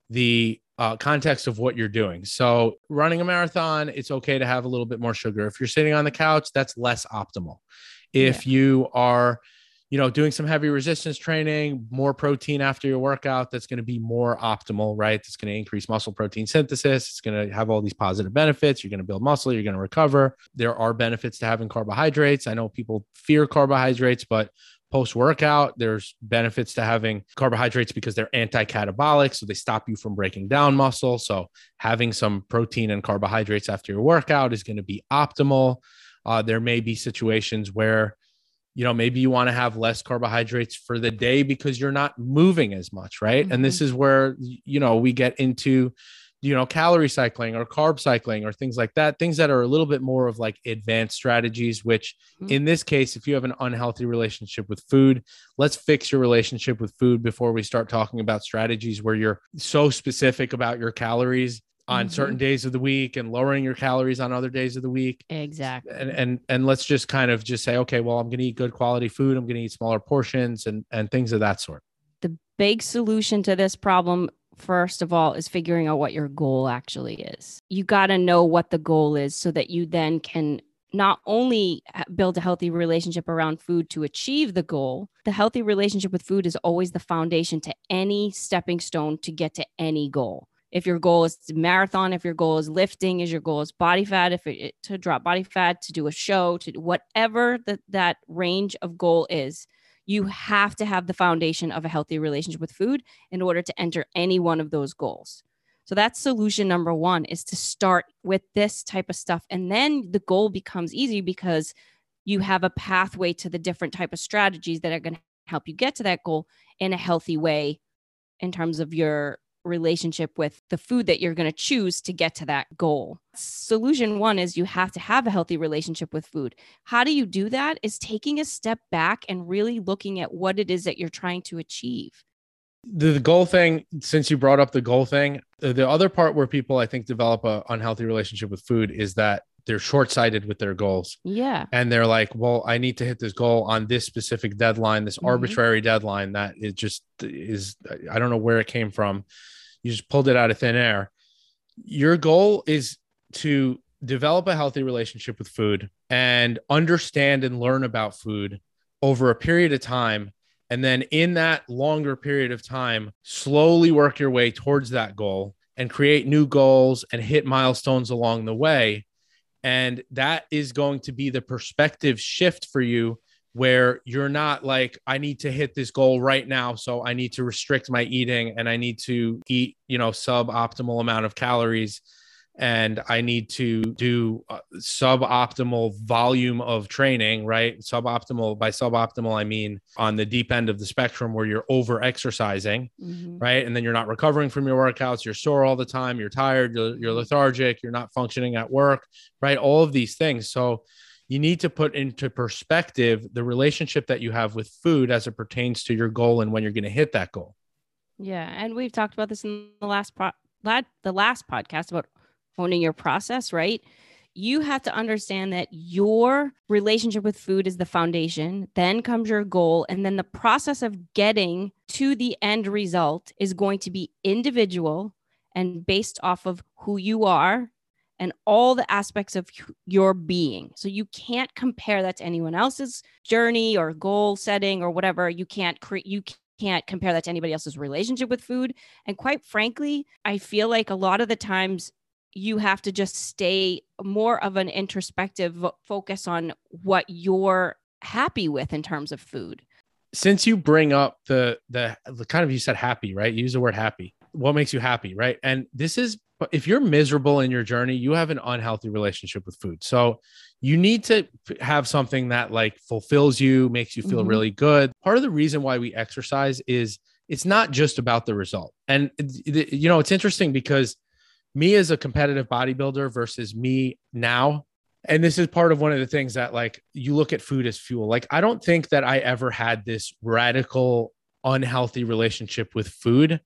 the 0.09 0.61
uh, 0.77 0.97
context 0.97 1.47
of 1.47 1.57
what 1.57 1.77
you're 1.77 1.87
doing. 1.87 2.25
So, 2.25 2.75
running 2.89 3.21
a 3.21 3.25
marathon, 3.25 3.89
it's 3.89 4.11
okay 4.11 4.37
to 4.37 4.45
have 4.45 4.65
a 4.65 4.67
little 4.67 4.85
bit 4.85 4.99
more 4.99 5.13
sugar. 5.13 5.47
If 5.47 5.59
you're 5.59 5.67
sitting 5.67 5.93
on 5.93 6.05
the 6.05 6.11
couch, 6.11 6.49
that's 6.53 6.77
less 6.77 7.05
optimal. 7.07 7.57
If 8.13 8.45
yeah. 8.45 8.53
you 8.53 8.87
are, 8.93 9.39
you 9.89 9.97
know, 9.97 10.09
doing 10.09 10.31
some 10.31 10.47
heavy 10.47 10.67
resistance 10.67 11.17
training, 11.17 11.87
more 11.91 12.13
protein 12.13 12.61
after 12.61 12.87
your 12.87 12.99
workout, 12.99 13.51
that's 13.51 13.67
going 13.67 13.77
to 13.77 13.83
be 13.83 13.99
more 13.99 14.37
optimal, 14.37 14.95
right? 14.97 15.19
It's 15.19 15.37
going 15.37 15.53
to 15.53 15.57
increase 15.57 15.87
muscle 15.87 16.11
protein 16.11 16.47
synthesis. 16.47 17.09
It's 17.09 17.21
going 17.21 17.47
to 17.47 17.53
have 17.53 17.69
all 17.69 17.81
these 17.81 17.93
positive 17.93 18.33
benefits. 18.33 18.83
You're 18.83 18.89
going 18.89 18.99
to 18.99 19.05
build 19.05 19.21
muscle. 19.21 19.53
You're 19.53 19.63
going 19.63 19.75
to 19.75 19.79
recover. 19.79 20.35
There 20.55 20.75
are 20.75 20.93
benefits 20.93 21.37
to 21.39 21.45
having 21.45 21.69
carbohydrates. 21.69 22.47
I 22.47 22.53
know 22.53 22.67
people 22.67 23.05
fear 23.13 23.47
carbohydrates, 23.47 24.25
but 24.25 24.49
post 24.95 25.13
workout. 25.13 25.73
There's 25.77 26.15
benefits 26.21 26.75
to 26.75 26.81
having 26.81 27.23
carbohydrates 27.35 27.91
because 27.91 28.15
they're 28.15 28.33
anti 28.33 28.63
catabolic. 28.63 29.35
So 29.35 29.45
they 29.45 29.53
stop 29.53 29.89
you 29.89 29.97
from 29.97 30.15
breaking 30.15 30.47
down 30.47 30.73
muscle. 30.73 31.17
So 31.17 31.47
having 31.79 32.13
some 32.13 32.45
protein 32.47 32.91
and 32.91 33.03
carbohydrates 33.03 33.67
after 33.67 33.91
your 33.91 34.01
workout 34.01 34.53
is 34.53 34.63
going 34.63 34.77
to 34.77 34.83
be 34.83 35.03
optimal. 35.11 35.81
Uh, 36.25 36.41
there 36.43 36.61
may 36.61 36.79
be 36.79 36.95
situations 36.95 37.73
where, 37.73 38.15
you 38.73 38.85
know, 38.85 38.93
maybe 38.93 39.19
you 39.19 39.29
want 39.29 39.49
to 39.49 39.53
have 39.53 39.75
less 39.75 40.01
carbohydrates 40.01 40.77
for 40.77 40.97
the 40.97 41.11
day 41.11 41.43
because 41.43 41.77
you're 41.77 41.91
not 41.91 42.17
moving 42.17 42.73
as 42.73 42.93
much, 42.93 43.21
right? 43.21 43.43
Mm-hmm. 43.43 43.51
And 43.51 43.65
this 43.65 43.81
is 43.81 43.93
where, 43.93 44.37
you 44.39 44.79
know, 44.79 44.95
we 44.95 45.11
get 45.11 45.37
into 45.41 45.91
you 46.45 46.53
know 46.53 46.65
calorie 46.65 47.09
cycling 47.09 47.55
or 47.55 47.65
carb 47.65 47.99
cycling 47.99 48.45
or 48.45 48.53
things 48.53 48.77
like 48.77 48.93
that 48.93 49.17
things 49.19 49.37
that 49.37 49.49
are 49.49 49.61
a 49.61 49.67
little 49.67 49.85
bit 49.85 50.01
more 50.01 50.27
of 50.27 50.39
like 50.39 50.57
advanced 50.65 51.15
strategies 51.15 51.83
which 51.83 52.15
mm-hmm. 52.41 52.51
in 52.51 52.65
this 52.65 52.83
case 52.83 53.15
if 53.15 53.27
you 53.27 53.33
have 53.33 53.43
an 53.43 53.53
unhealthy 53.59 54.05
relationship 54.05 54.69
with 54.69 54.81
food 54.89 55.23
let's 55.57 55.75
fix 55.75 56.11
your 56.11 56.21
relationship 56.21 56.79
with 56.79 56.93
food 56.99 57.23
before 57.23 57.51
we 57.51 57.63
start 57.63 57.89
talking 57.89 58.19
about 58.19 58.43
strategies 58.43 59.01
where 59.01 59.15
you're 59.15 59.41
so 59.57 59.89
specific 59.89 60.53
about 60.53 60.79
your 60.79 60.91
calories 60.91 61.61
on 61.87 62.05
mm-hmm. 62.05 62.13
certain 62.13 62.37
days 62.37 62.65
of 62.65 62.71
the 62.71 62.79
week 62.79 63.15
and 63.15 63.31
lowering 63.31 63.63
your 63.63 63.75
calories 63.75 64.19
on 64.19 64.31
other 64.31 64.49
days 64.49 64.75
of 64.75 64.81
the 64.81 64.89
week. 64.89 65.23
Exactly. 65.29 65.91
And 65.95 66.09
and 66.09 66.39
and 66.49 66.65
let's 66.65 66.85
just 66.85 67.07
kind 67.07 67.29
of 67.29 67.43
just 67.43 67.63
say, 67.63 67.77
okay, 67.77 67.99
well, 67.99 68.19
I'm 68.19 68.27
going 68.27 68.39
to 68.39 68.45
eat 68.45 68.55
good 68.55 68.73
quality 68.73 69.07
food. 69.07 69.37
I'm 69.37 69.45
going 69.45 69.55
to 69.55 69.61
eat 69.61 69.71
smaller 69.71 69.99
portions 69.99 70.65
and 70.65 70.85
and 70.91 71.11
things 71.11 71.31
of 71.31 71.41
that 71.41 71.61
sort. 71.61 71.83
The 72.21 72.35
big 72.57 72.81
solution 72.81 73.43
to 73.43 73.55
this 73.55 73.75
problem 73.75 74.29
first 74.57 75.01
of 75.01 75.13
all 75.13 75.33
is 75.33 75.47
figuring 75.47 75.87
out 75.87 75.99
what 75.99 76.13
your 76.13 76.27
goal 76.27 76.67
actually 76.67 77.15
is. 77.15 77.61
You 77.69 77.83
got 77.83 78.07
to 78.07 78.17
know 78.17 78.43
what 78.43 78.69
the 78.69 78.77
goal 78.77 79.15
is 79.15 79.35
so 79.35 79.51
that 79.51 79.69
you 79.69 79.85
then 79.85 80.19
can 80.19 80.61
not 80.93 81.19
only 81.25 81.83
build 82.15 82.37
a 82.37 82.41
healthy 82.41 82.69
relationship 82.69 83.27
around 83.27 83.61
food 83.61 83.89
to 83.89 84.03
achieve 84.03 84.53
the 84.53 84.63
goal, 84.63 85.09
the 85.25 85.31
healthy 85.31 85.61
relationship 85.61 86.11
with 86.11 86.23
food 86.23 86.45
is 86.45 86.55
always 86.57 86.91
the 86.91 86.99
foundation 86.99 87.59
to 87.61 87.73
any 87.89 88.31
stepping 88.31 88.79
stone 88.79 89.17
to 89.19 89.31
get 89.31 89.53
to 89.55 89.65
any 89.77 90.09
goal. 90.09 90.47
If 90.71 90.85
your 90.85 90.99
goal 90.99 91.25
is 91.25 91.37
marathon, 91.53 92.11
if 92.11 92.25
your 92.25 92.33
goal 92.33 92.57
is 92.57 92.69
lifting, 92.69 93.19
is 93.21 93.31
your 93.31 93.41
goal 93.41 93.61
is 93.61 93.71
body 93.71 94.03
fat, 94.03 94.33
if 94.33 94.45
it 94.47 94.75
to 94.83 94.97
drop 94.97 95.23
body 95.23 95.43
fat, 95.43 95.81
to 95.83 95.93
do 95.93 96.07
a 96.07 96.11
show, 96.11 96.57
to 96.59 96.71
whatever 96.73 97.59
that 97.65 97.79
that 97.89 98.17
range 98.27 98.75
of 98.81 98.97
goal 98.97 99.27
is, 99.29 99.67
you 100.05 100.25
have 100.25 100.75
to 100.75 100.85
have 100.85 101.07
the 101.07 101.13
foundation 101.13 101.71
of 101.71 101.85
a 101.85 101.89
healthy 101.89 102.19
relationship 102.19 102.61
with 102.61 102.71
food 102.71 103.03
in 103.31 103.41
order 103.41 103.61
to 103.61 103.79
enter 103.79 104.05
any 104.15 104.39
one 104.39 104.59
of 104.59 104.71
those 104.71 104.93
goals. 104.93 105.43
So 105.85 105.93
that's 105.93 106.19
solution 106.19 106.67
number 106.67 106.93
one 106.93 107.25
is 107.25 107.43
to 107.45 107.55
start 107.55 108.05
with 108.23 108.41
this 108.55 108.83
type 108.83 109.09
of 109.09 109.15
stuff. 109.15 109.45
And 109.49 109.71
then 109.71 110.11
the 110.11 110.19
goal 110.19 110.49
becomes 110.49 110.93
easy 110.93 111.21
because 111.21 111.73
you 112.25 112.39
have 112.39 112.63
a 112.63 112.71
pathway 112.71 113.33
to 113.33 113.49
the 113.49 113.59
different 113.59 113.93
type 113.93 114.11
of 114.11 114.19
strategies 114.19 114.81
that 114.81 114.91
are 114.91 114.99
going 114.99 115.15
to 115.15 115.21
help 115.45 115.67
you 115.67 115.75
get 115.75 115.95
to 115.95 116.03
that 116.03 116.23
goal 116.23 116.47
in 116.79 116.91
a 116.91 116.97
healthy 116.97 117.37
way 117.37 117.79
in 118.39 118.51
terms 118.51 118.79
of 118.79 118.93
your 118.93 119.37
relationship 119.65 120.37
with 120.37 120.61
the 120.69 120.77
food 120.77 121.07
that 121.07 121.19
you're 121.19 121.33
going 121.33 121.49
to 121.49 121.55
choose 121.55 122.01
to 122.01 122.13
get 122.13 122.35
to 122.35 122.45
that 122.45 122.77
goal. 122.77 123.19
Solution 123.35 124.19
one 124.19 124.39
is 124.39 124.55
you 124.55 124.65
have 124.65 124.91
to 124.93 124.99
have 124.99 125.27
a 125.27 125.31
healthy 125.31 125.57
relationship 125.57 126.13
with 126.13 126.25
food. 126.25 126.55
How 126.83 127.03
do 127.03 127.13
you 127.13 127.25
do 127.25 127.49
that? 127.49 127.79
Is 127.83 127.99
taking 127.99 128.39
a 128.39 128.45
step 128.45 128.79
back 128.91 129.25
and 129.27 129.49
really 129.49 129.79
looking 129.79 130.19
at 130.19 130.33
what 130.33 130.59
it 130.59 130.69
is 130.69 130.83
that 130.85 130.97
you're 130.97 131.09
trying 131.09 131.41
to 131.43 131.57
achieve. 131.57 132.23
The, 132.87 133.19
goal 133.19 133.47
thing, 133.47 133.85
since 134.01 134.29
you 134.29 134.37
brought 134.37 134.59
up 134.59 134.71
the 134.71 134.81
goal 134.81 135.05
thing, 135.05 135.41
the, 135.59 135.73
the 135.73 135.89
other 135.89 136.07
part 136.07 136.35
where 136.35 136.45
people 136.45 136.77
I 136.77 136.85
think 136.85 137.07
develop 137.07 137.43
a 137.43 137.63
unhealthy 137.69 138.05
relationship 138.05 138.51
with 138.51 138.61
food 138.61 138.91
is 138.91 139.15
that 139.15 139.43
they're 139.65 139.79
short-sighted 139.79 140.45
with 140.45 140.59
their 140.59 140.75
goals. 140.75 141.17
Yeah. 141.23 141.65
And 141.71 141.91
they're 141.91 142.05
like, 142.05 142.29
well, 142.35 142.63
I 142.67 142.77
need 142.77 142.97
to 142.99 143.05
hit 143.05 143.17
this 143.19 143.33
goal 143.33 143.63
on 143.63 143.87
this 143.87 144.05
specific 144.05 144.57
deadline, 144.57 145.05
this 145.05 145.17
mm-hmm. 145.17 145.25
arbitrary 145.25 145.81
deadline 145.81 146.33
that 146.33 146.53
it 146.57 146.75
just 146.75 147.03
is 147.21 147.75
I 148.11 148.19
don't 148.19 148.29
know 148.29 148.37
where 148.37 148.59
it 148.59 148.67
came 148.67 148.91
from 148.91 149.25
you 149.85 149.91
just 149.91 150.09
pulled 150.09 150.27
it 150.27 150.35
out 150.35 150.49
of 150.49 150.57
thin 150.57 150.75
air. 150.75 151.11
Your 151.75 152.17
goal 152.17 152.63
is 152.65 152.97
to 153.33 153.79
develop 154.03 154.47
a 154.47 154.55
healthy 154.55 154.81
relationship 154.81 155.37
with 155.37 155.47
food 155.47 155.91
and 156.09 156.57
understand 156.71 157.43
and 157.43 157.59
learn 157.59 157.83
about 157.83 158.17
food 158.17 158.59
over 159.03 159.29
a 159.29 159.35
period 159.35 159.73
of 159.73 159.81
time. 159.81 160.31
And 160.71 160.83
then 160.83 161.03
in 161.03 161.35
that 161.35 161.69
longer 161.69 162.15
period 162.15 162.51
of 162.51 162.67
time, 162.67 163.11
slowly 163.21 163.91
work 163.91 164.17
your 164.17 164.31
way 164.31 164.49
towards 164.49 164.89
that 164.89 165.15
goal 165.15 165.53
and 165.77 165.87
create 165.87 166.25
new 166.25 166.47
goals 166.47 167.05
and 167.13 167.21
hit 167.21 167.45
milestones 167.45 168.09
along 168.09 168.45
the 168.45 168.55
way. 168.55 169.05
And 169.63 170.01
that 170.11 170.45
is 170.49 170.71
going 170.71 171.01
to 171.01 171.11
be 171.11 171.29
the 171.29 171.43
perspective 171.43 172.19
shift 172.19 172.69
for 172.71 172.81
you 172.81 173.19
where 173.55 174.01
you're 174.03 174.29
not 174.29 174.65
like 174.65 174.99
i 175.07 175.17
need 175.17 175.39
to 175.39 175.49
hit 175.49 175.73
this 175.73 175.89
goal 175.89 176.19
right 176.19 176.45
now 176.45 176.75
so 176.75 177.05
i 177.05 177.13
need 177.13 177.31
to 177.31 177.43
restrict 177.43 177.89
my 177.89 178.03
eating 178.03 178.53
and 178.57 178.67
i 178.67 178.75
need 178.75 178.99
to 178.99 179.41
eat 179.47 179.77
you 179.87 179.97
know 179.97 180.09
suboptimal 180.09 180.99
amount 180.99 181.25
of 181.25 181.35
calories 181.35 182.01
and 182.57 183.01
i 183.07 183.21
need 183.21 183.49
to 183.49 183.81
do 183.93 184.43
suboptimal 184.75 185.97
volume 186.01 186.59
of 186.59 186.89
training 186.89 187.45
right? 187.45 187.79
Suboptimal 187.79 188.59
by 188.59 188.71
suboptimal 188.71 189.33
i 189.33 189.43
mean 189.45 189.79
on 189.97 190.17
the 190.17 190.25
deep 190.25 190.51
end 190.51 190.69
of 190.69 190.77
the 190.77 190.85
spectrum 190.85 191.33
where 191.33 191.45
you're 191.45 191.65
over 191.69 192.03
exercising 192.03 192.89
mm-hmm. 193.01 193.37
right? 193.37 193.65
And 193.65 193.73
then 193.73 193.83
you're 193.85 193.93
not 193.93 194.07
recovering 194.07 194.49
from 194.49 194.67
your 194.67 194.77
workouts 194.77 195.23
you're 195.23 195.33
sore 195.33 195.63
all 195.63 195.77
the 195.77 195.85
time 195.85 196.19
you're 196.19 196.29
tired 196.29 196.75
you're, 196.75 196.97
you're 196.97 197.13
lethargic 197.13 197.81
you're 197.81 197.91
not 197.91 198.13
functioning 198.13 198.57
at 198.57 198.69
work 198.69 199.05
right? 199.41 199.57
All 199.57 199.81
of 199.81 199.93
these 199.93 200.15
things. 200.15 200.49
So 200.49 200.83
you 201.27 201.39
need 201.39 201.59
to 201.61 201.69
put 201.69 201.95
into 201.95 202.29
perspective 202.29 203.27
the 203.33 203.43
relationship 203.43 204.07
that 204.07 204.21
you 204.21 204.31
have 204.31 204.55
with 204.55 204.67
food 204.67 205.09
as 205.09 205.27
it 205.27 205.31
pertains 205.31 205.83
to 205.85 205.93
your 205.93 206.09
goal 206.09 206.41
and 206.41 206.51
when 206.51 206.63
you're 206.63 206.71
going 206.71 206.83
to 206.83 206.89
hit 206.89 207.13
that 207.13 207.31
goal. 207.31 207.55
Yeah, 208.17 208.47
and 208.57 208.75
we've 208.75 208.91
talked 208.91 209.13
about 209.13 209.29
this 209.29 209.43
in 209.43 209.69
the 209.81 209.87
last 209.87 210.15
pro- 210.15 210.31
the 210.63 211.11
last 211.11 211.47
podcast 211.47 211.91
about 211.91 212.07
owning 212.57 212.81
your 212.81 212.93
process, 212.93 213.53
right? 213.53 213.81
You 214.33 214.61
have 214.61 214.81
to 214.83 214.93
understand 214.93 215.53
that 215.53 215.67
your 215.71 216.53
relationship 216.67 217.23
with 217.23 217.37
food 217.37 217.67
is 217.67 217.77
the 217.77 217.85
foundation, 217.85 218.67
then 218.75 219.01
comes 219.01 219.29
your 219.29 219.43
goal, 219.43 219.85
and 219.89 220.05
then 220.05 220.15
the 220.15 220.23
process 220.23 220.81
of 220.81 221.13
getting 221.13 221.71
to 221.89 222.15
the 222.15 222.35
end 222.41 222.67
result 222.67 223.31
is 223.39 223.53
going 223.53 223.79
to 223.79 223.91
be 223.91 224.11
individual 224.23 225.13
and 225.55 225.85
based 225.85 226.19
off 226.21 226.45
of 226.45 226.63
who 226.79 226.97
you 226.97 227.23
are 227.23 227.69
and 228.19 228.33
all 228.45 228.75
the 228.75 228.89
aspects 228.91 229.35
of 229.35 229.49
your 229.85 230.13
being. 230.13 230.71
So 230.75 230.87
you 230.87 231.05
can't 231.05 231.53
compare 231.55 232.01
that 232.01 232.17
to 232.17 232.23
anyone 232.23 232.55
else's 232.55 233.03
journey 233.23 233.77
or 233.77 233.93
goal 233.93 234.35
setting 234.35 234.81
or 234.81 234.91
whatever. 234.91 235.29
You 235.29 235.45
can't 235.45 235.79
create 235.79 236.05
you 236.05 236.23
can't 236.59 236.87
compare 236.87 237.13
that 237.13 237.25
to 237.25 237.29
anybody 237.29 237.53
else's 237.53 237.77
relationship 237.77 238.29
with 238.29 238.41
food. 238.41 238.73
And 239.05 239.17
quite 239.17 239.43
frankly, 239.43 240.05
I 240.23 240.37
feel 240.37 240.69
like 240.69 240.89
a 240.89 240.95
lot 240.95 241.19
of 241.19 241.27
the 241.27 241.35
times 241.35 241.91
you 242.33 242.57
have 242.57 242.81
to 242.83 242.91
just 242.91 243.15
stay 243.15 243.81
more 244.03 244.43
of 244.43 244.57
an 244.57 244.69
introspective 244.69 245.65
focus 245.85 246.27
on 246.27 246.53
what 246.69 247.05
you're 247.07 247.77
happy 248.01 248.47
with 248.47 248.73
in 248.73 248.83
terms 248.83 249.11
of 249.11 249.21
food. 249.21 249.61
Since 250.13 250.47
you 250.47 250.55
bring 250.55 250.93
up 250.93 251.17
the, 251.27 251.59
the 251.69 251.97
the 252.05 252.25
kind 252.25 252.43
of 252.43 252.51
you 252.51 252.59
said 252.59 252.77
happy, 252.77 253.13
right? 253.13 253.33
You 253.33 253.41
use 253.41 253.53
the 253.53 253.59
word 253.59 253.75
happy. 253.75 254.13
What 254.31 254.55
makes 254.55 254.71
you 254.71 254.79
happy, 254.79 255.13
right? 255.15 255.37
And 255.43 255.65
this 255.73 255.97
is 255.97 256.17
if 256.51 256.67
you're 256.67 256.81
miserable 256.81 257.39
in 257.39 257.51
your 257.51 257.63
journey, 257.63 257.95
you 257.95 258.11
have 258.11 258.29
an 258.29 258.39
unhealthy 258.43 258.89
relationship 258.89 259.45
with 259.45 259.55
food. 259.57 259.83
So 259.83 260.19
you 260.61 260.77
need 260.77 261.03
to 261.05 261.27
have 261.61 261.87
something 261.87 262.29
that 262.29 262.51
like 262.51 262.77
fulfills 262.79 263.39
you, 263.39 263.69
makes 263.69 263.95
you 263.95 264.03
feel 264.03 264.19
mm-hmm. 264.19 264.27
really 264.27 264.51
good. 264.51 264.91
Part 265.03 265.17
of 265.17 265.23
the 265.23 265.29
reason 265.29 265.61
why 265.61 265.77
we 265.77 265.93
exercise 265.95 266.61
is 266.67 266.99
it's 267.29 267.45
not 267.45 267.71
just 267.71 267.99
about 267.99 268.25
the 268.25 268.35
result. 268.35 268.73
And 268.87 269.11
you 269.17 269.89
know, 269.89 269.99
it's 269.99 270.11
interesting 270.11 270.51
because 270.51 270.97
me 271.53 271.75
as 271.75 271.89
a 271.89 271.97
competitive 271.97 272.47
bodybuilder 272.47 273.11
versus 273.11 273.55
me 273.55 273.97
now 274.11 274.65
and 275.07 275.23
this 275.23 275.37
is 275.37 275.47
part 275.47 275.71
of 275.71 275.79
one 275.79 275.91
of 275.91 275.99
the 275.99 276.07
things 276.07 276.33
that 276.33 276.53
like 276.53 276.83
you 276.93 277.15
look 277.15 277.33
at 277.33 277.41
food 277.41 277.65
as 277.65 277.77
fuel 277.77 278.07
like 278.07 278.27
i 278.31 278.41
don't 278.41 278.63
think 278.63 278.89
that 278.89 279.03
i 279.03 279.17
ever 279.19 279.49
had 279.49 279.85
this 279.85 280.13
radical 280.21 281.13
unhealthy 281.43 282.03
relationship 282.03 282.75
with 282.75 282.87
food 282.87 283.39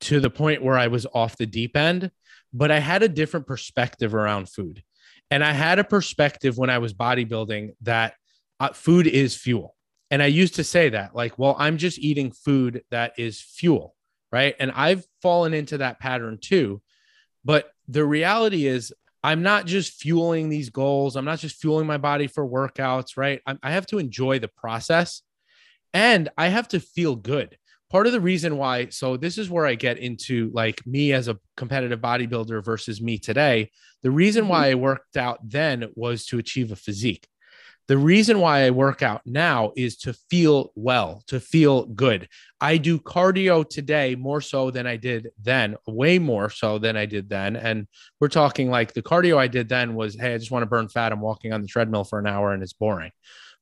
to 0.00 0.20
the 0.20 0.30
point 0.30 0.62
where 0.62 0.78
i 0.78 0.86
was 0.86 1.06
off 1.14 1.36
the 1.36 1.46
deep 1.46 1.76
end 1.76 2.10
but 2.52 2.70
i 2.70 2.78
had 2.78 3.02
a 3.02 3.08
different 3.08 3.46
perspective 3.46 4.14
around 4.14 4.48
food 4.48 4.82
and 5.30 5.44
i 5.44 5.52
had 5.52 5.78
a 5.78 5.84
perspective 5.84 6.56
when 6.56 6.70
i 6.70 6.78
was 6.78 6.94
bodybuilding 6.94 7.70
that 7.82 8.14
uh, 8.60 8.72
food 8.72 9.06
is 9.06 9.36
fuel 9.36 9.74
and 10.10 10.22
i 10.22 10.26
used 10.26 10.54
to 10.56 10.64
say 10.64 10.88
that 10.88 11.14
like 11.14 11.38
well 11.38 11.56
i'm 11.58 11.76
just 11.76 11.98
eating 11.98 12.30
food 12.30 12.82
that 12.90 13.12
is 13.18 13.40
fuel 13.40 13.94
right 14.32 14.54
and 14.58 14.72
i've 14.72 15.04
fallen 15.22 15.54
into 15.54 15.78
that 15.78 16.00
pattern 16.00 16.38
too 16.40 16.80
but 17.44 17.70
the 17.88 18.04
reality 18.04 18.66
is 18.66 18.92
I'm 19.26 19.42
not 19.42 19.66
just 19.66 19.94
fueling 19.94 20.48
these 20.48 20.70
goals. 20.70 21.16
I'm 21.16 21.24
not 21.24 21.40
just 21.40 21.56
fueling 21.56 21.84
my 21.84 21.98
body 21.98 22.28
for 22.28 22.46
workouts, 22.46 23.16
right? 23.16 23.40
I, 23.44 23.56
I 23.60 23.72
have 23.72 23.86
to 23.86 23.98
enjoy 23.98 24.38
the 24.38 24.46
process 24.46 25.22
and 25.92 26.28
I 26.38 26.46
have 26.46 26.68
to 26.68 26.78
feel 26.78 27.16
good. 27.16 27.58
Part 27.90 28.06
of 28.06 28.12
the 28.12 28.20
reason 28.20 28.56
why, 28.56 28.88
so 28.88 29.16
this 29.16 29.38
is 29.38 29.48
where 29.48 29.66
I 29.66 29.76
get 29.76 29.98
into 29.98 30.50
like 30.52 30.84
me 30.86 31.12
as 31.12 31.28
a 31.28 31.38
competitive 31.56 32.00
bodybuilder 32.00 32.64
versus 32.64 33.00
me 33.00 33.18
today. 33.18 33.70
The 34.02 34.10
reason 34.10 34.42
mm-hmm. 34.42 34.50
why 34.50 34.70
I 34.70 34.74
worked 34.74 35.16
out 35.16 35.38
then 35.42 35.88
was 35.94 36.26
to 36.26 36.38
achieve 36.38 36.72
a 36.72 36.76
physique. 36.76 37.28
The 37.88 37.96
reason 37.96 38.40
why 38.40 38.64
I 38.64 38.70
work 38.70 39.02
out 39.02 39.22
now 39.24 39.72
is 39.76 39.96
to 39.98 40.12
feel 40.12 40.72
well, 40.74 41.22
to 41.28 41.38
feel 41.38 41.86
good. 41.86 42.28
I 42.60 42.78
do 42.78 42.98
cardio 42.98 43.68
today 43.68 44.16
more 44.16 44.40
so 44.40 44.72
than 44.72 44.88
I 44.88 44.96
did 44.96 45.28
then, 45.40 45.76
way 45.86 46.18
more 46.18 46.50
so 46.50 46.78
than 46.78 46.96
I 46.96 47.06
did 47.06 47.28
then. 47.28 47.54
And 47.54 47.86
we're 48.18 48.28
talking 48.28 48.70
like 48.70 48.92
the 48.92 49.02
cardio 49.02 49.38
I 49.38 49.46
did 49.46 49.68
then 49.68 49.94
was, 49.94 50.16
hey, 50.16 50.34
I 50.34 50.38
just 50.38 50.50
want 50.50 50.62
to 50.62 50.66
burn 50.66 50.88
fat. 50.88 51.12
I'm 51.12 51.20
walking 51.20 51.52
on 51.52 51.62
the 51.62 51.68
treadmill 51.68 52.02
for 52.02 52.18
an 52.18 52.26
hour 52.26 52.52
and 52.52 52.60
it's 52.60 52.72
boring, 52.72 53.12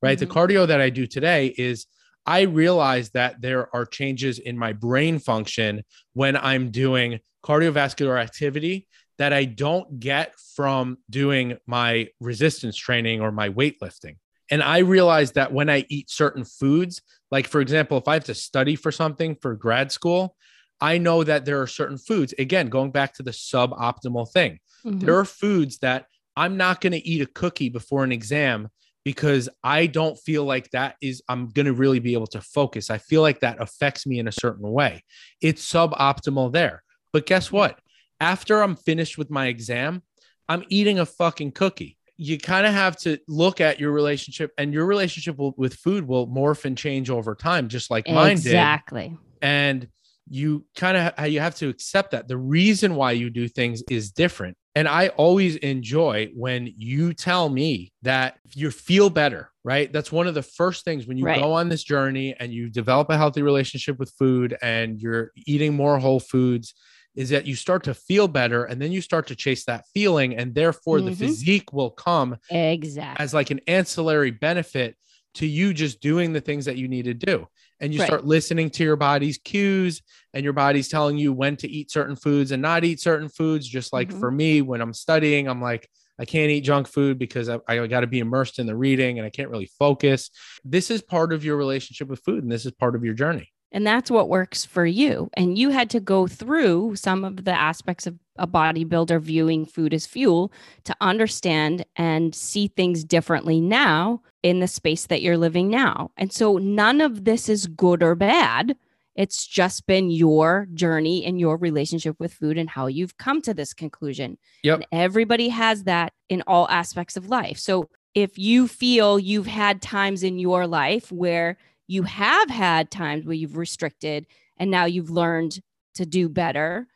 right? 0.01 0.19
Mm-hmm. 0.19 0.27
The 0.27 0.35
cardio 0.35 0.67
that 0.69 0.81
I 0.81 0.89
do 0.89 1.07
today 1.07 1.49
is 1.49 1.85
I 2.27 2.43
realize 2.43 3.11
that 3.11 3.41
there 3.43 3.75
are 3.75 3.85
changes 3.85 4.39
in 4.39 4.59
my 4.59 4.73
brain 4.73 5.19
function 5.19 5.83
when 6.13 6.37
I'm 6.37 6.71
doing 6.71 7.21
cardiovascular 7.45 8.21
activity 8.21 8.89
that 9.19 9.33
I 9.33 9.45
don't 9.45 10.01
get 10.01 10.35
from 10.57 10.99
doing 11.11 11.59
my 11.67 12.09
resistance 12.21 12.77
training 12.77 13.21
or 13.21 13.31
my 13.31 13.51
weightlifting. 13.51 14.17
And 14.51 14.63
I 14.63 14.79
realize 14.79 15.33
that 15.33 15.53
when 15.53 15.71
I 15.71 15.87
eat 15.89 16.11
certain 16.11 16.45
foods, 16.45 17.03
like 17.31 17.47
for 17.47 17.61
example, 17.61 17.99
if 17.99 18.09
I 18.09 18.15
have 18.15 18.25
to 18.25 18.35
study 18.35 18.77
for 18.77 18.93
something 18.93 19.37
for 19.41 19.55
grad 19.55 19.93
school, 19.93 20.37
I 20.81 20.99
know 20.99 21.25
that 21.25 21.45
there 21.45 21.63
are 21.63 21.67
certain 21.67 21.99
foods, 21.99 22.35
again, 22.39 22.69
going 22.69 22.91
back 22.91 23.15
to 23.15 23.23
the 23.23 23.31
suboptimal 23.31 24.31
thing, 24.33 24.59
mm-hmm. 24.85 24.99
there 24.99 25.19
are 25.19 25.25
foods 25.25 25.79
that 25.79 26.07
I'm 26.37 26.57
not 26.57 26.81
going 26.81 26.93
to 26.93 27.09
eat 27.09 27.23
a 27.23 27.27
cookie 27.27 27.69
before 27.69 28.05
an 28.05 28.13
exam 28.13 28.69
because 29.05 29.49
I 29.63 29.87
don't 29.87 30.19
feel 30.19 30.45
like 30.45 30.71
that 30.71 30.97
is, 31.01 31.23
I'm 31.29 31.49
going 31.49 31.67
to 31.67 31.73
really 31.73 31.99
be 31.99 32.15
able 32.15 32.27
to 32.29 32.41
focus. 32.41 32.91
I 32.91 32.99
feel 32.99 33.23
like 33.23 33.41
that 33.41 33.61
affects 33.61 34.07
me 34.07 34.19
in 34.19 34.29
a 34.29 34.33
certain 34.33 34.71
way. 34.71 35.05
It's 35.41 35.71
suboptimal 35.71 36.53
there. 36.53 36.83
But 37.13 37.27
guess 37.27 37.53
what? 37.53 37.79
after 38.21 38.63
I'm 38.63 38.77
finished 38.77 39.19
with 39.19 39.31
my 39.31 39.47
exam, 39.47 40.03
I'm 40.49 40.65
eating 40.69 40.99
a 40.99 41.07
fucking 41.07 41.53
cookie. 41.53 41.99
You 42.17 42.39
kind 42.39 42.67
of 42.67 42.73
have 42.73 42.97
to 42.99 43.19
look 43.27 43.61
at 43.61 43.81
your 43.81 43.91
relationship, 43.91 44.53
and 44.57 44.73
your 44.73 44.87
relationship 44.87 45.37
will, 45.37 45.55
with 45.57 45.75
food 45.75 46.07
will 46.07 46.29
morph 46.29 46.65
and 46.65 46.79
change 46.79 47.11
over 47.11 47.35
time, 47.35 47.69
just 47.69 47.91
like 47.91 48.09
mine 48.09 48.37
did. 48.37 48.47
Exactly. 48.47 49.19
And 49.43 49.89
you 50.31 50.65
kind 50.75 50.97
of 50.97 51.29
you 51.29 51.41
have 51.41 51.57
to 51.57 51.69
accept 51.69 52.13
that 52.13 52.29
the 52.29 52.37
reason 52.37 52.95
why 52.95 53.13
you 53.13 53.31
do 53.31 53.49
things 53.49 53.83
is 53.91 54.11
different. 54.11 54.57
And 54.77 54.89
I 54.89 55.09
always 55.09 55.57
enjoy 55.57 56.31
when 56.35 56.73
you 56.77 57.15
tell 57.15 57.49
me 57.49 57.93
that 58.03 58.39
you 58.55 58.71
feel 58.73 59.09
better, 59.09 59.51
right? 59.63 59.93
That's 59.93 60.11
one 60.11 60.27
of 60.27 60.35
the 60.35 60.43
first 60.43 60.85
things 60.85 61.07
when 61.07 61.17
you 61.17 61.25
right. 61.25 61.41
go 61.41 61.53
on 61.53 61.69
this 61.69 61.85
journey 61.85 62.35
and 62.41 62.53
you 62.53 62.69
develop 62.69 63.09
a 63.09 63.17
healthy 63.17 63.43
relationship 63.43 63.99
with 64.01 64.13
food 64.19 64.57
and 64.63 65.01
you're 65.01 65.31
eating 65.47 65.75
more 65.75 65.99
whole 65.99 66.19
foods 66.19 66.75
is 67.15 67.31
that 67.31 67.47
you 67.47 67.55
start 67.55 67.85
to 67.85 67.95
feel 67.95 68.27
better 68.27 68.65
and 68.65 68.83
then 68.83 68.91
you 68.91 69.01
start 69.01 69.29
to 69.29 69.37
chase 69.37 69.65
that 69.65 69.85
feeling 69.95 70.37
and 70.37 70.55
therefore 70.55 70.99
mm-hmm. 70.99 71.11
the 71.11 71.15
physique 71.17 71.73
will 71.73 71.91
come 71.91 72.37
exactly 72.51 73.23
as 73.23 73.33
like 73.33 73.51
an 73.51 73.61
ancillary 73.69 74.33
benefit 74.33 74.97
to 75.35 75.47
you 75.47 75.73
just 75.73 76.01
doing 76.01 76.33
the 76.33 76.41
things 76.41 76.65
that 76.65 76.77
you 76.77 76.89
need 76.89 77.05
to 77.05 77.15
do 77.15 77.47
and 77.81 77.93
you 77.93 78.01
right. 78.01 78.07
start 78.07 78.25
listening 78.25 78.71
to 78.71 78.85
your 78.85 78.97
body's 78.97 79.39
cues 79.39 80.03
and 80.33 80.45
your 80.45 80.53
body's 80.53 80.89
telling 80.89 81.17
you 81.17 81.33
when 81.33 81.57
to 81.57 81.69
eat 81.69 81.91
certain 81.91 82.17
foods 82.17 82.51
and 82.53 82.63
not 82.63 82.85
eat 82.85 83.01
certain 83.01 83.29
foods 83.29 83.67
just 83.67 83.93
like 83.93 84.09
mm-hmm. 84.09 84.21
for 84.21 84.31
me 84.31 84.63
when 84.63 84.81
i'm 84.81 84.95
studying 84.95 85.49
i'm 85.49 85.63
like 85.63 85.89
I 86.17 86.25
can't 86.25 86.51
eat 86.51 86.61
junk 86.61 86.87
food 86.87 87.19
because 87.19 87.49
I, 87.49 87.59
I 87.67 87.87
got 87.89 88.03
to 88.03 88.07
be 88.07 88.21
immersed 88.21 88.61
in 88.61 88.67
the 88.67 88.77
reading 88.77 89.19
and 89.19 89.27
I 89.27 89.31
can't 89.31 89.51
really 89.51 89.69
focus. 89.81 90.31
This 90.65 90.89
is 90.89 91.03
part 91.03 91.33
of 91.33 91.45
your 91.45 91.57
relationship 91.57 92.07
with 92.07 92.21
food 92.21 92.45
and 92.45 92.53
this 92.53 92.65
is 92.65 92.71
part 92.71 92.95
of 92.95 93.05
your 93.05 93.15
journey 93.15 93.53
and 93.75 93.87
that's 93.87 94.11
what 94.11 94.31
works 94.31 94.65
for 94.65 94.87
you 94.87 95.29
and 95.35 95.59
you 95.59 95.69
had 95.69 95.91
to 95.91 96.01
go 96.01 96.27
through 96.27 96.97
some 96.97 97.25
of 97.25 97.45
the 97.45 97.53
aspects 97.53 98.07
of 98.07 98.19
a 98.37 98.47
bodybuilder 98.47 99.21
viewing 99.21 99.67
food 99.67 99.93
as 99.93 100.07
fuel 100.07 100.51
to 100.85 100.97
understand 101.01 101.85
and 101.97 102.35
see 102.35 102.69
things 102.69 103.05
differently 103.05 103.61
now 103.61 104.23
in 104.43 104.61
the 104.61 104.69
space 104.69 105.07
that 105.07 105.21
you're 105.21 105.37
living 105.37 105.69
now 105.69 106.11
and 106.17 106.33
so 106.33 106.57
none 106.57 107.03
of 107.03 107.25
this 107.25 107.49
is 107.49 107.67
good 107.67 108.03
or 108.03 108.15
bad 108.15 108.75
it's 109.15 109.47
just 109.47 109.87
been 109.87 110.11
your 110.11 110.67
journey 110.75 111.25
and 111.25 111.39
your 111.39 111.57
relationship 111.57 112.17
with 112.19 112.33
food 112.33 112.59
and 112.59 112.69
how 112.69 112.87
you've 112.87 113.17
come 113.17 113.41
to 113.43 113.55
this 113.55 113.73
conclusion. 113.73 114.39
Yep. 114.63 114.75
And 114.75 114.87
everybody 114.91 115.49
has 115.51 115.85
that 115.85 116.13
in 116.29 116.43
all 116.47 116.69
aspects 116.69 117.17
of 117.17 117.29
life. 117.29 117.59
So 117.59 117.89
if 118.15 118.39
you 118.39 118.69
feel 118.69 119.19
you've 119.19 119.47
had 119.47 119.83
times 119.83 120.23
in 120.23 120.39
your 120.39 120.67
life 120.67 121.11
where 121.13 121.59
you 121.87 122.05
have 122.05 122.51
had 122.51 122.91
times 122.91 123.25
where 123.25 123.35
you've 123.35 123.57
restricted 123.57 124.27
and 124.57 124.71
now 124.71 124.85
you've 124.85 125.11
learned 125.11 125.61
to 125.95 126.07
do 126.07 126.29
better. 126.29 126.87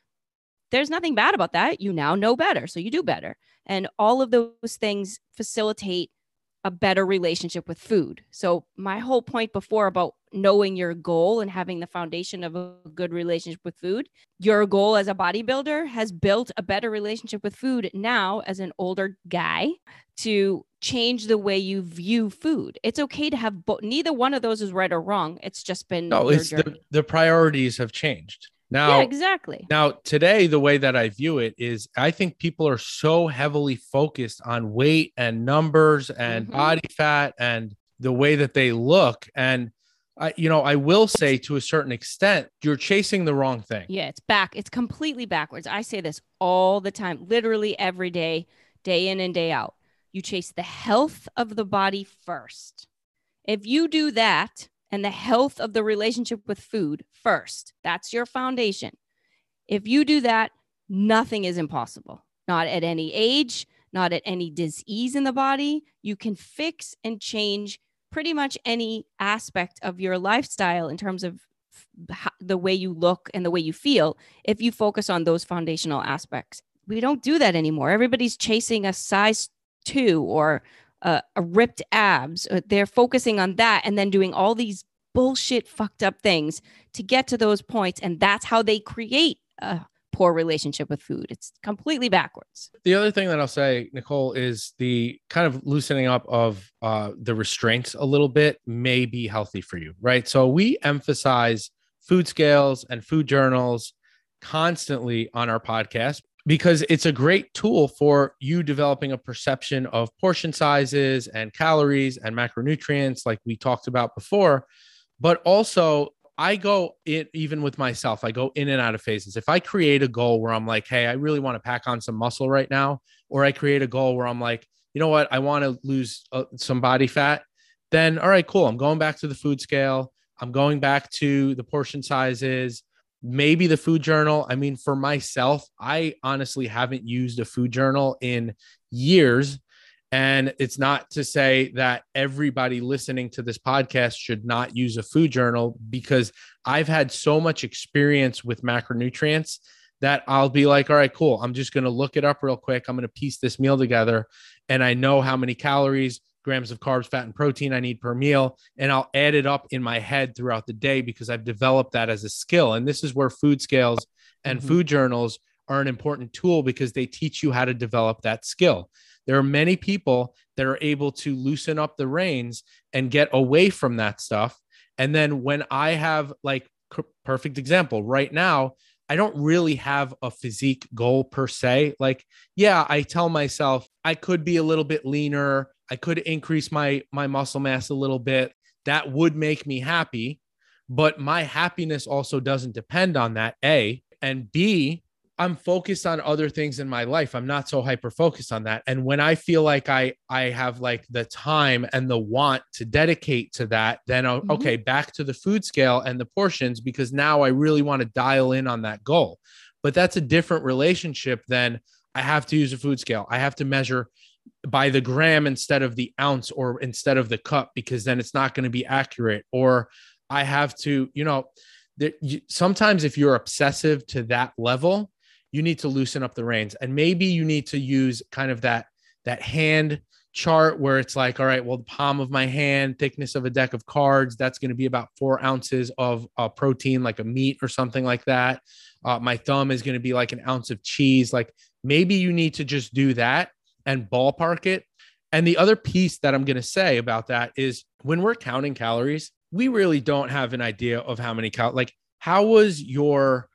There's 0.71 0.91
nothing 0.91 1.15
bad 1.15 1.35
about 1.35 1.53
that. 1.53 1.81
You 1.81 1.93
now 1.93 2.15
know 2.15 2.37
better. 2.37 2.67
So 2.67 2.81
you 2.81 2.91
do 2.91 3.03
better. 3.03 3.37
And 3.67 3.89
all 3.99 4.23
of 4.23 4.31
those 4.31 4.77
things 4.79 5.21
facilitate 5.33 6.11
a 6.65 6.71
better 6.71 7.07
relationship 7.07 7.69
with 7.69 7.79
food. 7.79 8.23
So, 8.31 8.65
my 8.77 8.99
whole 8.99 9.23
point 9.23 9.53
before 9.53 9.87
about 9.87 10.15
knowing 10.33 10.77
your 10.77 10.95
goal 10.95 11.41
and 11.41 11.51
having 11.51 11.81
the 11.81 11.87
foundation 11.87 12.45
of 12.45 12.55
a 12.55 12.75
good 12.95 13.13
relationship 13.13 13.61
with 13.65 13.77
food, 13.77 14.09
your 14.39 14.67
goal 14.67 14.97
as 14.97 15.09
a 15.09 15.15
bodybuilder 15.15 15.87
has 15.89 16.13
built 16.13 16.51
a 16.57 16.63
better 16.63 16.91
relationship 16.91 17.43
with 17.43 17.57
food 17.57 17.91
now 17.95 18.41
as 18.41 18.61
an 18.61 18.73
older 18.79 19.17
guy 19.29 19.69
to 20.17 20.65
change 20.81 21.27
the 21.27 21.39
way 21.39 21.57
you 21.57 21.81
view 21.81 22.29
food. 22.29 22.79
It's 22.83 22.99
okay 22.99 23.31
to 23.31 23.37
have 23.37 23.65
both. 23.65 23.83
Neither 23.83 24.13
one 24.13 24.35
of 24.35 24.43
those 24.43 24.61
is 24.61 24.73
right 24.73 24.93
or 24.93 25.01
wrong. 25.01 25.39
It's 25.43 25.63
just 25.63 25.89
been 25.89 26.09
no. 26.09 26.29
It's 26.29 26.51
the, 26.51 26.77
the 26.91 27.03
priorities 27.03 27.79
have 27.79 27.93
changed 27.93 28.49
now. 28.71 28.99
Yeah, 28.99 29.05
exactly. 29.05 29.67
Now 29.71 29.93
today, 30.05 30.47
the 30.47 30.61
way 30.61 30.79
that 30.79 30.97
I 30.97 31.09
view 31.09 31.39
it 31.39 31.55
is, 31.59 31.89
I 31.97 32.11
think 32.11 32.39
people 32.39 32.69
are 32.69 32.79
so 32.79 33.27
heavily 33.27 33.77
focused 33.77 34.41
on 34.45 34.73
weight 34.73 35.13
and 35.17 35.45
numbers 35.45 36.11
and 36.11 36.47
mm-hmm. 36.47 36.57
body 36.57 36.89
fat 36.97 37.35
and 37.39 37.75
the 38.01 38.13
way 38.13 38.37
that 38.37 38.55
they 38.55 38.73
look 38.73 39.29
and. 39.35 39.71
I, 40.21 40.35
you 40.37 40.49
know, 40.49 40.63
I 40.63 40.75
will 40.75 41.07
say 41.07 41.39
to 41.39 41.55
a 41.55 41.61
certain 41.61 41.93
extent, 41.93 42.49
you're 42.65 42.75
chasing 42.75 43.25
the 43.25 43.33
wrong 43.33 43.63
thing. 43.63 43.87
Yeah, 43.89 44.09
it's 44.09 44.19
back. 44.19 44.57
It's 44.57 44.69
completely 44.69 45.27
backwards. 45.27 45.65
I 45.69 45.83
say 45.83 46.01
this 46.01 46.21
all 46.41 46.81
the 46.81 46.91
time, 46.91 47.25
literally 47.29 47.79
every 47.79 48.11
day, 48.11 48.49
day 48.83 49.07
in 49.07 49.21
and 49.21 49.33
day 49.33 49.53
out 49.53 49.75
you 50.13 50.23
chase 50.23 50.53
the 50.53 50.63
health 50.63 51.29
of 51.37 51.57
the 51.57 51.65
body 51.65 52.05
first. 52.05 52.87
If 53.45 53.67
you 53.67 53.89
do 53.89 54.11
that 54.13 54.69
and 54.91 55.05
the 55.05 55.11
health 55.11 55.61
of 55.61 55.73
the 55.73 55.85
relationship 55.85 56.41
with 56.47 56.61
food 56.61 57.05
first, 57.13 57.73
that's 57.85 58.13
your 58.13 58.27
foundation. 58.27 58.97
If 59.67 59.87
you 59.87 60.05
do 60.05 60.21
that, 60.23 60.51
nothing 60.89 61.45
is 61.45 61.59
impossible. 61.59 62.25
Not 62.47 62.67
at 62.67 62.85
any 62.85 63.13
age, 63.13 63.67
not 63.93 64.13
at 64.13 64.23
any 64.25 64.51
disease 64.51 65.15
in 65.15 65.25
the 65.25 65.33
body. 65.33 65.85
You 66.03 66.17
can 66.17 66.35
fix 66.35 66.95
and 67.05 67.21
change 67.21 67.79
pretty 68.11 68.33
much 68.33 68.57
any 68.65 69.07
aspect 69.21 69.79
of 69.83 70.01
your 70.01 70.19
lifestyle 70.19 70.89
in 70.89 70.97
terms 70.97 71.25
of 71.25 71.41
the 72.41 72.57
way 72.57 72.73
you 72.73 72.93
look 72.93 73.31
and 73.35 73.45
the 73.45 73.51
way 73.51 73.61
you 73.61 73.73
feel 73.73 74.17
if 74.45 74.61
you 74.61 74.73
focus 74.73 75.11
on 75.11 75.25
those 75.25 75.45
foundational 75.45 76.03
aspects 76.03 76.63
we 76.89 77.01
don't 77.01 77.23
do 77.23 77.39
that 77.39 77.55
anymore. 77.55 77.91
Everybody's 77.91 78.37
chasing 78.37 78.87
a 78.87 78.93
size 78.93 79.51
two 79.85 80.23
or 80.23 80.63
a, 81.03 81.23
a 81.37 81.43
ripped 81.43 81.83
abs. 81.93 82.47
Uh, 82.51 82.61
they're 82.67 82.87
focusing 82.87 83.41
on 83.41 83.57
that 83.57 83.83
and 83.85 83.97
then 83.97 84.11
doing 84.11 84.33
all 84.35 84.55
these 84.55 84.85
bullshit, 85.15 85.67
fucked 85.67 86.03
up 86.03 86.21
things 86.23 86.63
to 86.93 87.03
get 87.03 87.27
to 87.29 87.39
those 87.39 87.63
points. 87.63 88.01
And 88.01 88.21
that's 88.21 88.45
how 88.45 88.63
they 88.63 88.79
create 88.79 89.39
a 89.61 89.81
poor 90.13 90.33
relationship 90.33 90.89
with 90.91 91.01
food. 91.01 91.27
It's 91.31 91.53
completely 91.63 92.09
backwards. 92.09 92.71
The 92.85 92.95
other 92.95 93.11
thing 93.11 93.29
that 93.29 93.41
I'll 93.41 93.47
say, 93.47 93.91
Nicole, 93.93 94.33
is 94.33 94.75
the 94.79 95.21
kind 95.31 95.47
of 95.47 95.65
loosening 95.65 96.07
up 96.07 96.25
of 96.29 96.71
uh, 96.83 97.13
the 97.21 97.35
restraints 97.35 97.95
a 97.95 98.05
little 98.05 98.29
bit 98.29 98.61
may 98.67 99.07
be 99.07 99.27
healthy 99.27 99.61
for 99.61 99.79
you, 99.79 99.95
right? 100.01 100.27
So 100.27 100.49
we 100.49 100.79
emphasize 100.83 101.71
food 102.01 102.27
scales 102.27 102.85
and 102.89 103.05
food 103.05 103.27
journals 103.27 103.93
constantly 104.41 105.29
on 105.35 105.49
our 105.49 105.61
podcast 105.61 106.23
because 106.47 106.83
it's 106.89 107.07
a 107.07 107.13
great 107.13 107.53
tool 107.55 107.89
for 107.89 108.35
you 108.41 108.63
developing 108.63 109.13
a 109.13 109.19
perception 109.19 109.87
of 109.87 110.09
portion 110.19 110.53
sizes 110.53 111.29
and 111.29 111.53
calories 111.53 112.17
and 112.17 112.35
macronutrients, 112.35 113.27
like 113.27 113.39
we 113.45 113.57
talked 113.57 113.87
about 113.87 114.15
before. 114.15 114.67
But 115.21 115.43
also, 115.45 116.15
I 116.39 116.55
go 116.55 116.93
in 117.05 117.27
even 117.35 117.63
with 117.63 117.79
myself, 117.79 118.23
I 118.23 118.31
go 118.31 118.53
in 118.55 118.69
and 118.69 118.81
out 118.81 118.95
of 118.95 119.03
phases. 119.03 119.37
If 119.37 119.49
I 119.49 119.59
create 119.59 120.03
a 120.05 120.09
goal 120.09 120.41
where 120.41 120.53
I'm 120.53 120.67
like, 120.67 120.87
hey, 120.87 121.07
I 121.07 121.13
really 121.13 121.41
want 121.41 121.57
to 121.57 121.61
pack 121.61 121.83
on 121.87 122.01
some 122.01 122.15
muscle 122.15 122.49
right 122.49 122.71
now, 122.71 123.01
or 123.29 123.45
I 123.45 123.51
create 123.51 123.83
a 123.83 123.89
goal 123.89 124.17
where 124.17 124.27
I'm 124.27 124.41
like, 124.41 124.67
you 124.95 125.01
know 125.01 125.09
what, 125.09 125.29
I 125.33 125.41
want 125.41 125.65
to 125.65 125.79
lose 125.83 126.25
uh, 126.33 126.45
some 126.57 126.81
body 126.81 127.09
fat, 127.09 127.43
then 127.91 128.19
all 128.19 128.29
right, 128.29 128.47
cool. 128.47 128.67
I'm 128.67 128.77
going 128.77 128.99
back 128.99 129.19
to 129.21 129.27
the 129.27 129.35
food 129.35 129.61
scale. 129.61 130.13
I'm 130.41 130.53
going 130.53 130.79
back 130.79 131.11
to 131.13 131.57
the 131.57 131.65
portion 131.65 132.03
sizes, 132.03 132.85
maybe 133.23 133.67
the 133.67 133.77
food 133.77 134.03
journal. 134.03 134.47
I 134.49 134.55
mean, 134.55 134.77
for 134.77 134.95
myself, 134.95 135.67
I 135.81 136.15
honestly 136.23 136.67
haven't 136.67 137.07
used 137.07 137.41
a 137.41 137.45
food 137.45 137.73
journal 137.73 138.17
in 138.21 138.55
years 138.91 139.59
and 140.11 140.55
it's 140.59 140.79
not 140.79 141.11
to 141.11 141.25
say 141.25 141.71
that 141.75 142.05
everybody 142.15 142.81
listening 142.81 143.29
to 143.31 143.43
this 143.43 143.59
podcast 143.59 144.17
should 144.17 144.45
not 144.45 144.75
use 144.75 144.97
a 144.97 145.03
food 145.03 145.31
journal 145.31 145.77
because 145.91 146.33
I've 146.65 146.89
had 146.89 147.13
so 147.13 147.41
much 147.41 147.63
experience 147.63 148.43
with 148.43 148.63
macronutrients 148.63 149.59
that 150.01 150.23
I'll 150.27 150.49
be 150.49 150.65
like, 150.65 150.89
all 150.89 150.97
right, 150.97 151.13
cool. 151.13 151.43
I'm 151.43 151.53
just 151.53 151.75
going 151.75 151.85
to 151.85 151.91
look 151.91 152.17
it 152.17 152.25
up 152.25 152.43
real 152.43 152.57
quick. 152.57 152.87
I'm 152.89 152.97
going 152.97 153.03
to 153.03 153.09
piece 153.09 153.39
this 153.39 153.59
meal 153.59 153.77
together. 153.77 154.27
And 154.71 154.83
I 154.83 154.95
know 154.95 155.21
how 155.21 155.37
many 155.37 155.55
calories, 155.55 156.21
grams 156.49 156.71
of 156.71 156.81
carbs, 156.81 157.11
fat, 157.11 157.25
and 157.25 157.35
protein 157.35 157.75
I 157.75 157.81
need 157.81 158.01
per 158.01 158.15
meal. 158.15 158.57
And 158.79 158.91
I'll 158.91 159.11
add 159.13 159.35
it 159.35 159.45
up 159.45 159.67
in 159.71 159.83
my 159.83 159.99
head 159.99 160.35
throughout 160.35 160.67
the 160.67 160.73
day 160.73 161.03
because 161.03 161.29
I've 161.29 161.45
developed 161.45 161.93
that 161.93 162.09
as 162.09 162.25
a 162.25 162.31
skill. 162.31 162.73
And 162.73 162.89
this 162.89 163.05
is 163.05 163.15
where 163.15 163.29
food 163.29 163.61
scales 163.61 164.07
and 164.45 164.59
mm-hmm. 164.59 164.69
food 164.69 164.87
journals 164.87 165.39
are 165.69 165.83
an 165.83 165.89
important 165.89 166.33
tool 166.33 166.63
because 166.63 166.93
they 166.93 167.05
teach 167.05 167.43
you 167.43 167.53
how 167.53 167.67
to 167.67 167.75
develop 167.75 168.23
that 168.23 168.47
skill. 168.47 168.89
There 169.27 169.37
are 169.37 169.43
many 169.43 169.77
people 169.77 170.35
that 170.57 170.65
are 170.65 170.79
able 170.81 171.13
to 171.13 171.37
loosen 171.37 171.79
up 171.79 171.99
the 171.99 172.09
reins 172.09 172.63
and 172.95 173.11
get 173.11 173.29
away 173.35 173.69
from 173.69 173.97
that 173.97 174.23
stuff. 174.23 174.59
And 174.97 175.15
then 175.15 175.43
when 175.43 175.65
I 175.71 175.91
have 175.91 176.33
like 176.43 176.67
perfect 177.27 177.59
example 177.59 178.03
right 178.03 178.33
now, 178.33 178.73
I 179.11 179.17
don't 179.17 179.37
really 179.37 179.75
have 179.77 180.15
a 180.23 180.31
physique 180.31 180.89
goal 180.95 181.25
per 181.25 181.47
se. 181.47 181.95
Like, 181.99 182.25
yeah, 182.57 182.87
I 182.89 183.03
tell 183.03 183.29
myself 183.29 183.87
I 184.05 184.15
could 184.15 184.45
be 184.45 184.57
a 184.57 184.63
little 184.63 184.85
bit 184.85 185.07
leaner. 185.07 185.69
I 185.91 185.97
could 185.97 186.19
increase 186.19 186.71
my 186.71 187.03
my 187.13 187.27
muscle 187.27 187.61
mass 187.61 187.89
a 187.89 187.95
little 187.95 188.19
bit. 188.19 188.53
That 188.85 189.11
would 189.11 189.37
make 189.37 189.67
me 189.67 189.81
happy, 189.81 190.41
but 190.89 191.19
my 191.19 191.43
happiness 191.43 192.07
also 192.07 192.41
doesn't 192.41 192.75
depend 192.75 193.17
on 193.17 193.35
that. 193.35 193.57
A 193.65 194.03
and 194.23 194.51
B, 194.51 195.03
I'm 195.39 195.55
focused 195.55 196.07
on 196.07 196.21
other 196.21 196.49
things 196.49 196.81
in 196.81 196.89
my 196.89 197.05
life. 197.05 197.35
I'm 197.35 197.47
not 197.47 197.69
so 197.69 197.81
hyper 197.81 198.11
focused 198.11 198.53
on 198.53 198.65
that. 198.65 198.83
And 198.87 199.05
when 199.05 199.21
I 199.21 199.37
feel 199.37 199.63
like 199.63 199.89
I 199.89 200.15
I 200.29 200.43
have 200.45 200.81
like 200.81 201.07
the 201.09 201.25
time 201.25 201.87
and 201.93 202.11
the 202.11 202.19
want 202.19 202.63
to 202.75 202.85
dedicate 202.85 203.53
to 203.55 203.67
that, 203.69 204.01
then 204.07 204.25
mm-hmm. 204.25 204.51
okay, 204.53 204.77
back 204.77 205.13
to 205.13 205.25
the 205.25 205.35
food 205.35 205.65
scale 205.65 206.01
and 206.01 206.19
the 206.19 206.27
portions 206.27 206.81
because 206.81 207.13
now 207.13 207.43
I 207.43 207.49
really 207.49 207.83
want 207.83 208.03
to 208.03 208.09
dial 208.09 208.53
in 208.53 208.67
on 208.67 208.83
that 208.83 209.05
goal. 209.05 209.39
But 209.83 209.95
that's 209.95 210.17
a 210.17 210.21
different 210.21 210.65
relationship 210.65 211.45
than 211.47 211.81
I 212.15 212.23
have 212.23 212.47
to 212.47 212.57
use 212.57 212.73
a 212.73 212.79
food 212.79 212.99
scale. 212.99 213.27
I 213.31 213.39
have 213.39 213.55
to 213.57 213.65
measure 213.65 214.09
by 214.67 214.91
the 214.91 215.01
gram 215.01 215.47
instead 215.47 215.83
of 215.83 215.95
the 215.97 216.13
ounce 216.21 216.51
or 216.51 216.81
instead 216.81 217.17
of 217.17 217.29
the 217.29 217.39
cup 217.39 217.71
because 217.75 218.05
then 218.05 218.19
it's 218.19 218.35
not 218.35 218.55
going 218.55 218.65
to 218.65 218.71
be 218.71 218.85
accurate. 218.85 219.45
Or 219.53 219.89
I 220.29 220.43
have 220.43 220.75
to, 220.79 221.09
you 221.15 221.25
know, 221.25 221.45
there, 221.97 222.13
you, 222.21 222.41
sometimes 222.49 223.05
if 223.05 223.17
you're 223.17 223.35
obsessive 223.35 224.07
to 224.09 224.25
that 224.25 224.53
level, 224.59 225.11
you 225.53 225.63
need 225.63 225.81
to 225.81 225.89
loosen 225.89 226.23
up 226.23 226.35
the 226.35 226.45
reins. 226.45 226.75
And 226.75 226.95
maybe 226.95 227.27
you 227.27 227.45
need 227.45 227.69
to 227.69 227.79
use 227.79 228.23
kind 228.31 228.51
of 228.51 228.63
that 228.63 228.87
that 229.25 229.43
hand 229.43 230.01
chart 230.33 230.79
where 230.79 230.99
it's 230.99 231.17
like 231.17 231.41
all 231.41 231.47
right 231.47 231.65
well 231.65 231.79
the 231.79 231.85
palm 231.85 232.21
of 232.21 232.31
my 232.31 232.47
hand 232.47 232.99
thickness 232.99 233.35
of 233.35 233.45
a 233.45 233.51
deck 233.51 233.73
of 233.73 233.85
cards 233.87 234.37
that's 234.37 234.59
going 234.59 234.69
to 234.69 234.75
be 234.75 234.87
about 234.87 235.09
four 235.19 235.43
ounces 235.45 235.91
of 235.99 236.29
uh, 236.37 236.49
protein 236.49 237.03
like 237.03 237.19
a 237.19 237.25
meat 237.25 237.59
or 237.63 237.69
something 237.69 238.05
like 238.05 238.25
that. 238.27 238.61
Uh, 239.05 239.19
my 239.19 239.37
thumb 239.37 239.71
is 239.71 239.83
going 239.83 239.95
to 239.95 240.01
be 240.01 240.13
like 240.13 240.33
an 240.33 240.43
ounce 240.47 240.71
of 240.71 240.83
cheese. 240.83 241.33
Like 241.33 241.53
maybe 241.83 242.15
you 242.15 242.33
need 242.33 242.55
to 242.55 242.65
just 242.65 242.95
do 242.95 243.15
that 243.15 243.51
and 243.89 244.09
ballpark 244.09 244.67
it 244.67 244.85
and 245.33 245.47
the 245.47 245.57
other 245.57 245.75
piece 245.75 246.19
that 246.19 246.35
i'm 246.35 246.45
going 246.45 246.57
to 246.57 246.63
say 246.63 246.99
about 246.99 247.29
that 247.29 247.53
is 247.57 247.85
when 248.03 248.23
we're 248.23 248.35
counting 248.35 248.75
calories 248.75 249.33
we 249.51 249.69
really 249.69 250.01
don't 250.01 250.29
have 250.29 250.53
an 250.53 250.61
idea 250.61 250.99
of 250.99 251.19
how 251.19 251.33
many 251.33 251.51
cal 251.51 251.73
like 251.73 251.93
how 252.19 252.45
was 252.45 252.83
your 252.83 253.49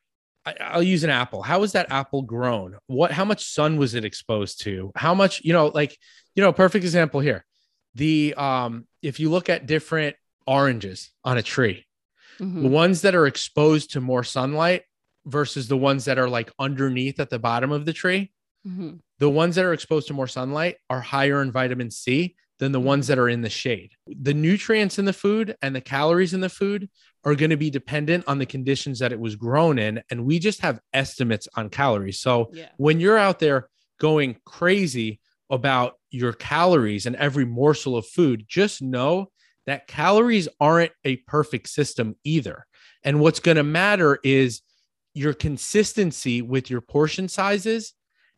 I, 0.46 0.76
will 0.76 0.84
use 0.84 1.04
an 1.04 1.10
apple. 1.10 1.42
How 1.42 1.60
was 1.60 1.72
that 1.72 1.92
apple 1.92 2.22
grown? 2.22 2.78
What? 2.88 3.12
How 3.12 3.26
much 3.26 3.46
sun 3.46 3.78
was 3.78 3.96
it 3.96 4.06
exposed 4.06 4.62
to? 4.64 4.92
How 4.96 5.14
much? 5.14 5.42
You 5.44 5.54
know, 5.54 5.68
like 5.68 5.98
you 6.36 6.44
know, 6.44 6.52
perfect 6.52 6.84
example 6.84 7.20
here. 7.20 7.46
The 7.96 8.34
um, 8.36 8.88
if 9.02 9.20
you 9.20 9.30
look 9.30 9.50
at 9.50 9.66
different 9.66 10.16
oranges 10.46 11.12
on 11.24 11.38
a 11.38 11.44
tree, 11.44 11.86
mm-hmm. 12.40 12.64
the 12.64 12.70
ones 12.70 13.02
that 13.02 13.16
are 13.16 13.28
exposed 13.28 13.92
to 13.92 14.02
more 14.02 14.24
sunlight 14.24 14.84
versus 15.26 15.68
the 15.68 15.78
ones 15.78 16.06
that 16.06 16.20
are 16.20 16.30
like 16.30 16.52
underneath 16.60 17.20
at 17.20 17.30
the 17.30 17.40
bottom 17.40 17.72
of 17.72 17.86
the 17.86 17.94
tree, 17.94 18.32
mm-hmm. 18.68 18.96
The 19.24 19.30
ones 19.30 19.56
that 19.56 19.64
are 19.64 19.72
exposed 19.72 20.10
to 20.10 20.14
more 20.14 20.28
sunlight 20.28 20.76
are 20.90 21.00
higher 21.00 21.42
in 21.42 21.50
vitamin 21.50 21.90
C 21.90 22.36
than 22.60 22.74
the 22.74 22.80
ones 22.82 23.08
that 23.08 23.18
are 23.18 23.30
in 23.30 23.42
the 23.42 23.50
shade. 23.50 23.94
The 24.06 24.34
nutrients 24.34 25.00
in 25.00 25.06
the 25.06 25.14
food 25.14 25.56
and 25.62 25.74
the 25.74 25.80
calories 25.80 26.34
in 26.34 26.42
the 26.42 26.50
food 26.50 26.90
are 27.24 27.34
going 27.34 27.52
to 27.52 27.56
be 27.56 27.70
dependent 27.70 28.26
on 28.28 28.38
the 28.38 28.46
conditions 28.46 29.00
that 29.00 29.14
it 29.14 29.20
was 29.22 29.38
grown 29.38 29.80
in. 29.80 30.04
And 30.12 30.26
we 30.26 30.40
just 30.40 30.60
have 30.60 30.82
estimates 30.92 31.48
on 31.56 31.70
calories. 31.70 32.20
So 32.20 32.50
yeah. 32.52 32.68
when 32.76 33.00
you're 33.00 33.18
out 33.18 33.40
there 33.40 33.70
going 33.98 34.36
crazy 34.46 35.22
about 35.50 35.94
your 36.10 36.34
calories 36.34 37.06
and 37.06 37.16
every 37.16 37.46
morsel 37.46 37.96
of 37.96 38.06
food, 38.06 38.44
just 38.46 38.82
know 38.82 39.30
that 39.68 39.88
calories 39.88 40.50
aren't 40.60 40.92
a 41.06 41.16
perfect 41.16 41.70
system 41.70 42.18
either. 42.26 42.66
And 43.06 43.22
what's 43.22 43.40
going 43.40 43.56
to 43.56 43.64
matter 43.64 44.20
is 44.22 44.60
your 45.14 45.34
consistency 45.34 46.42
with 46.42 46.70
your 46.70 46.82
portion 46.82 47.30
sizes. 47.30 47.94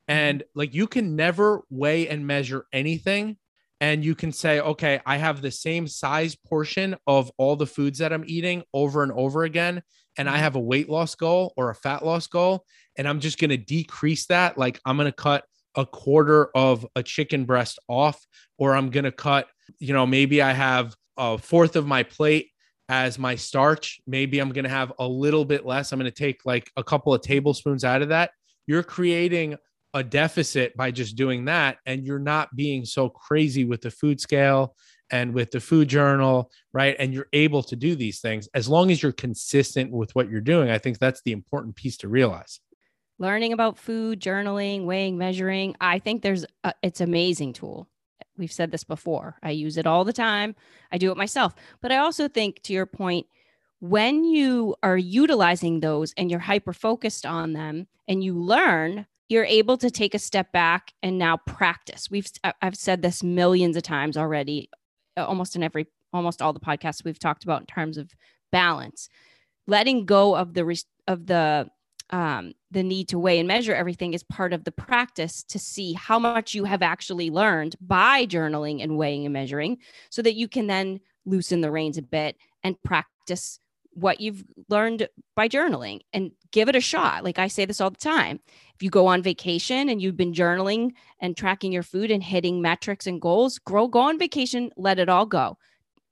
And 0.08 0.44
like 0.54 0.74
you 0.74 0.88
can 0.88 1.16
never 1.16 1.62
weigh 1.70 2.08
and 2.08 2.28
measure 2.28 2.66
anything 2.72 3.38
and 3.82 4.06
you 4.06 4.16
can 4.16 4.32
say, 4.32 4.60
okay, 4.62 5.02
I 5.06 5.18
have 5.18 5.42
the 5.42 5.52
same 5.52 5.88
size 5.88 6.36
portion 6.36 6.96
of 7.08 7.32
all 7.38 7.56
the 7.56 7.68
foods 7.68 8.00
that 8.00 8.14
I'm 8.14 8.24
eating 8.26 8.64
over 8.74 9.04
and 9.04 9.12
over 9.12 9.44
again. 9.44 9.84
And 10.18 10.30
I 10.30 10.34
mm-hmm. 10.34 10.42
have 10.44 10.56
a 10.56 10.62
weight 10.62 10.90
loss 10.90 11.16
goal 11.16 11.54
or 11.58 11.70
a 11.70 11.76
fat 11.76 12.06
loss 12.06 12.28
goal. 12.28 12.66
And 12.98 13.08
I'm 13.08 13.20
just 13.20 13.38
going 13.38 13.50
to 13.50 13.58
decrease 13.58 14.28
that. 14.28 14.58
Like 14.58 14.80
I'm 14.86 14.96
going 14.96 15.12
to 15.12 15.12
cut 15.12 15.44
a 15.76 15.86
quarter 15.86 16.50
of 16.56 16.88
a 16.96 17.04
chicken 17.04 17.44
breast 17.44 17.80
off, 17.90 18.26
or 18.58 18.76
I'm 18.76 18.92
going 18.92 19.04
to 19.04 19.12
cut, 19.12 19.48
you 19.80 19.94
know, 19.94 20.06
maybe 20.06 20.42
I 20.42 20.54
have 20.54 20.96
a 21.18 21.38
fourth 21.38 21.76
of 21.76 21.86
my 21.86 22.04
plate 22.04 22.50
as 22.88 23.20
my 23.20 23.36
starch. 23.36 24.00
Maybe 24.08 24.40
I'm 24.40 24.54
going 24.54 24.64
to 24.64 24.70
have 24.70 24.94
a 25.00 25.08
little 25.08 25.44
bit 25.44 25.66
less. 25.66 25.92
I'm 25.92 26.00
going 26.00 26.10
to 26.10 26.16
take 26.16 26.46
like 26.46 26.72
a 26.78 26.84
couple 26.84 27.14
of 27.14 27.22
tablespoons 27.22 27.84
out 27.84 28.02
of 28.02 28.10
that. 28.10 28.32
You're 28.68 28.84
creating 28.84 29.58
a 29.96 30.04
deficit 30.04 30.76
by 30.76 30.92
just 30.92 31.16
doing 31.16 31.46
that 31.46 31.78
and 31.86 32.06
you're 32.06 32.20
not 32.20 32.54
being 32.54 32.84
so 32.84 33.08
crazy 33.10 33.64
with 33.64 33.82
the 33.82 33.90
food 33.90 34.20
scale 34.20 34.76
and 35.10 35.34
with 35.34 35.52
the 35.52 35.60
food 35.60 35.88
journal 35.88 36.52
right? 36.74 36.98
And 37.00 37.14
you're 37.14 37.30
able 37.32 37.64
to 37.64 37.76
do 37.78 37.96
these 37.96 38.20
things. 38.20 38.50
As 38.54 38.68
long 38.68 38.92
as 38.92 39.02
you're 39.02 39.14
consistent 39.14 39.92
with 39.92 40.14
what 40.14 40.30
you're 40.30 40.42
doing 40.42 40.70
i 40.70 40.78
think 40.78 41.00
that's 41.00 41.22
the 41.22 41.32
important 41.32 41.76
piece 41.76 41.98
to 41.98 42.10
realize. 42.10 42.60
Learning 43.18 43.54
about 43.54 43.80
food 43.80 44.20
journaling 44.20 44.84
weighing 44.84 45.18
measuring 45.18 45.76
i 45.80 45.98
think 45.98 46.22
there's 46.22 46.46
a, 46.66 46.74
it's 46.84 47.02
amazing 47.02 47.54
tool. 47.54 47.88
We've 48.38 48.52
said 48.52 48.72
this 48.72 48.84
before. 48.84 49.38
I 49.42 49.52
use 49.52 49.78
it 49.78 49.88
all 49.88 50.04
the 50.04 50.12
time. 50.12 50.56
I 50.92 50.98
do 50.98 51.10
it 51.10 51.18
myself. 51.18 51.56
But 51.82 51.94
i 51.94 51.98
also 51.98 52.28
think 52.28 52.62
to 52.64 52.74
your 52.74 52.86
point 52.86 53.28
when 53.80 54.26
you 54.26 54.76
are 54.84 54.98
utilizing 54.98 55.80
those 55.80 56.14
and 56.18 56.30
you're 56.30 56.40
hyper 56.42 56.74
focused 56.74 57.26
on 57.26 57.54
them 57.54 57.88
and 58.10 58.22
you 58.22 58.38
learn 58.38 59.06
you're 59.28 59.46
able 59.46 59.78
to 59.78 59.90
take 59.90 60.14
a 60.14 60.20
step 60.20 60.52
back 60.52 60.94
and 61.02 61.18
now 61.18 61.38
practice. 61.38 62.10
We've 62.12 62.28
I've 62.62 62.76
said 62.76 63.02
this 63.02 63.24
millions 63.24 63.76
of 63.76 63.84
times 63.84 64.18
already, 64.18 64.70
uh, 65.18 65.26
almost 65.26 65.56
in 65.56 65.64
every 65.64 65.88
almost 66.14 66.42
all 66.42 66.54
the 66.54 66.60
podcasts 66.60 67.04
we've 67.04 67.20
talked 67.20 67.44
about 67.44 67.62
in 67.62 67.68
terms 67.68 67.98
of 67.98 68.12
balance. 68.52 69.10
Letting 69.68 70.06
go 70.06 70.36
of 70.36 70.54
the 70.54 70.84
of 71.08 71.26
the 71.26 71.70
um, 72.12 72.54
the 72.70 72.84
need 72.84 73.10
to 73.10 73.20
weigh 73.20 73.40
and 73.40 73.48
measure 73.48 73.74
everything 73.74 74.14
is 74.14 74.24
part 74.24 74.54
of 74.54 74.64
the 74.64 74.72
practice 74.72 75.44
to 75.44 75.58
see 75.58 75.94
how 75.94 76.20
much 76.20 76.54
you 76.54 76.66
have 76.66 76.84
actually 76.84 77.32
learned 77.32 77.76
by 77.82 78.28
journaling 78.28 78.84
and 78.84 78.98
weighing 78.98 79.26
and 79.26 79.34
measuring 79.34 79.80
so 80.12 80.22
that 80.22 80.36
you 80.36 80.48
can 80.48 80.68
then 80.68 81.00
loosen 81.26 81.62
the 81.62 81.72
reins 81.72 81.98
a 81.98 82.04
bit 82.04 82.38
and 82.64 82.82
practice 82.84 83.60
what 83.96 84.20
you've 84.20 84.44
learned 84.70 85.08
by 85.36 85.48
journaling 85.48 86.02
and 86.14 86.32
give 86.52 86.70
it 86.70 86.76
a 86.76 86.82
shot. 86.82 87.24
Like 87.24 87.40
I 87.40 87.48
say 87.48 87.66
this 87.66 87.82
all 87.82 87.90
the 87.90 87.98
time. 87.98 88.40
If 88.76 88.84
you 88.84 88.90
go 88.90 89.08
on 89.08 89.22
vacation 89.22 89.88
and 89.90 90.02
you've 90.02 90.18
been 90.18 90.34
journaling 90.34 90.92
and 91.20 91.36
tracking 91.36 91.72
your 91.72 91.84
food 91.84 92.12
and 92.12 92.22
hitting 92.22 92.62
metrics 92.62 93.08
and 93.08 93.22
goals, 93.22 93.58
grow, 93.60 93.88
go 93.88 94.00
on 94.00 94.20
vacation, 94.20 94.72
let 94.76 95.00
it 95.00 95.08
all 95.08 95.26
go. 95.26 95.58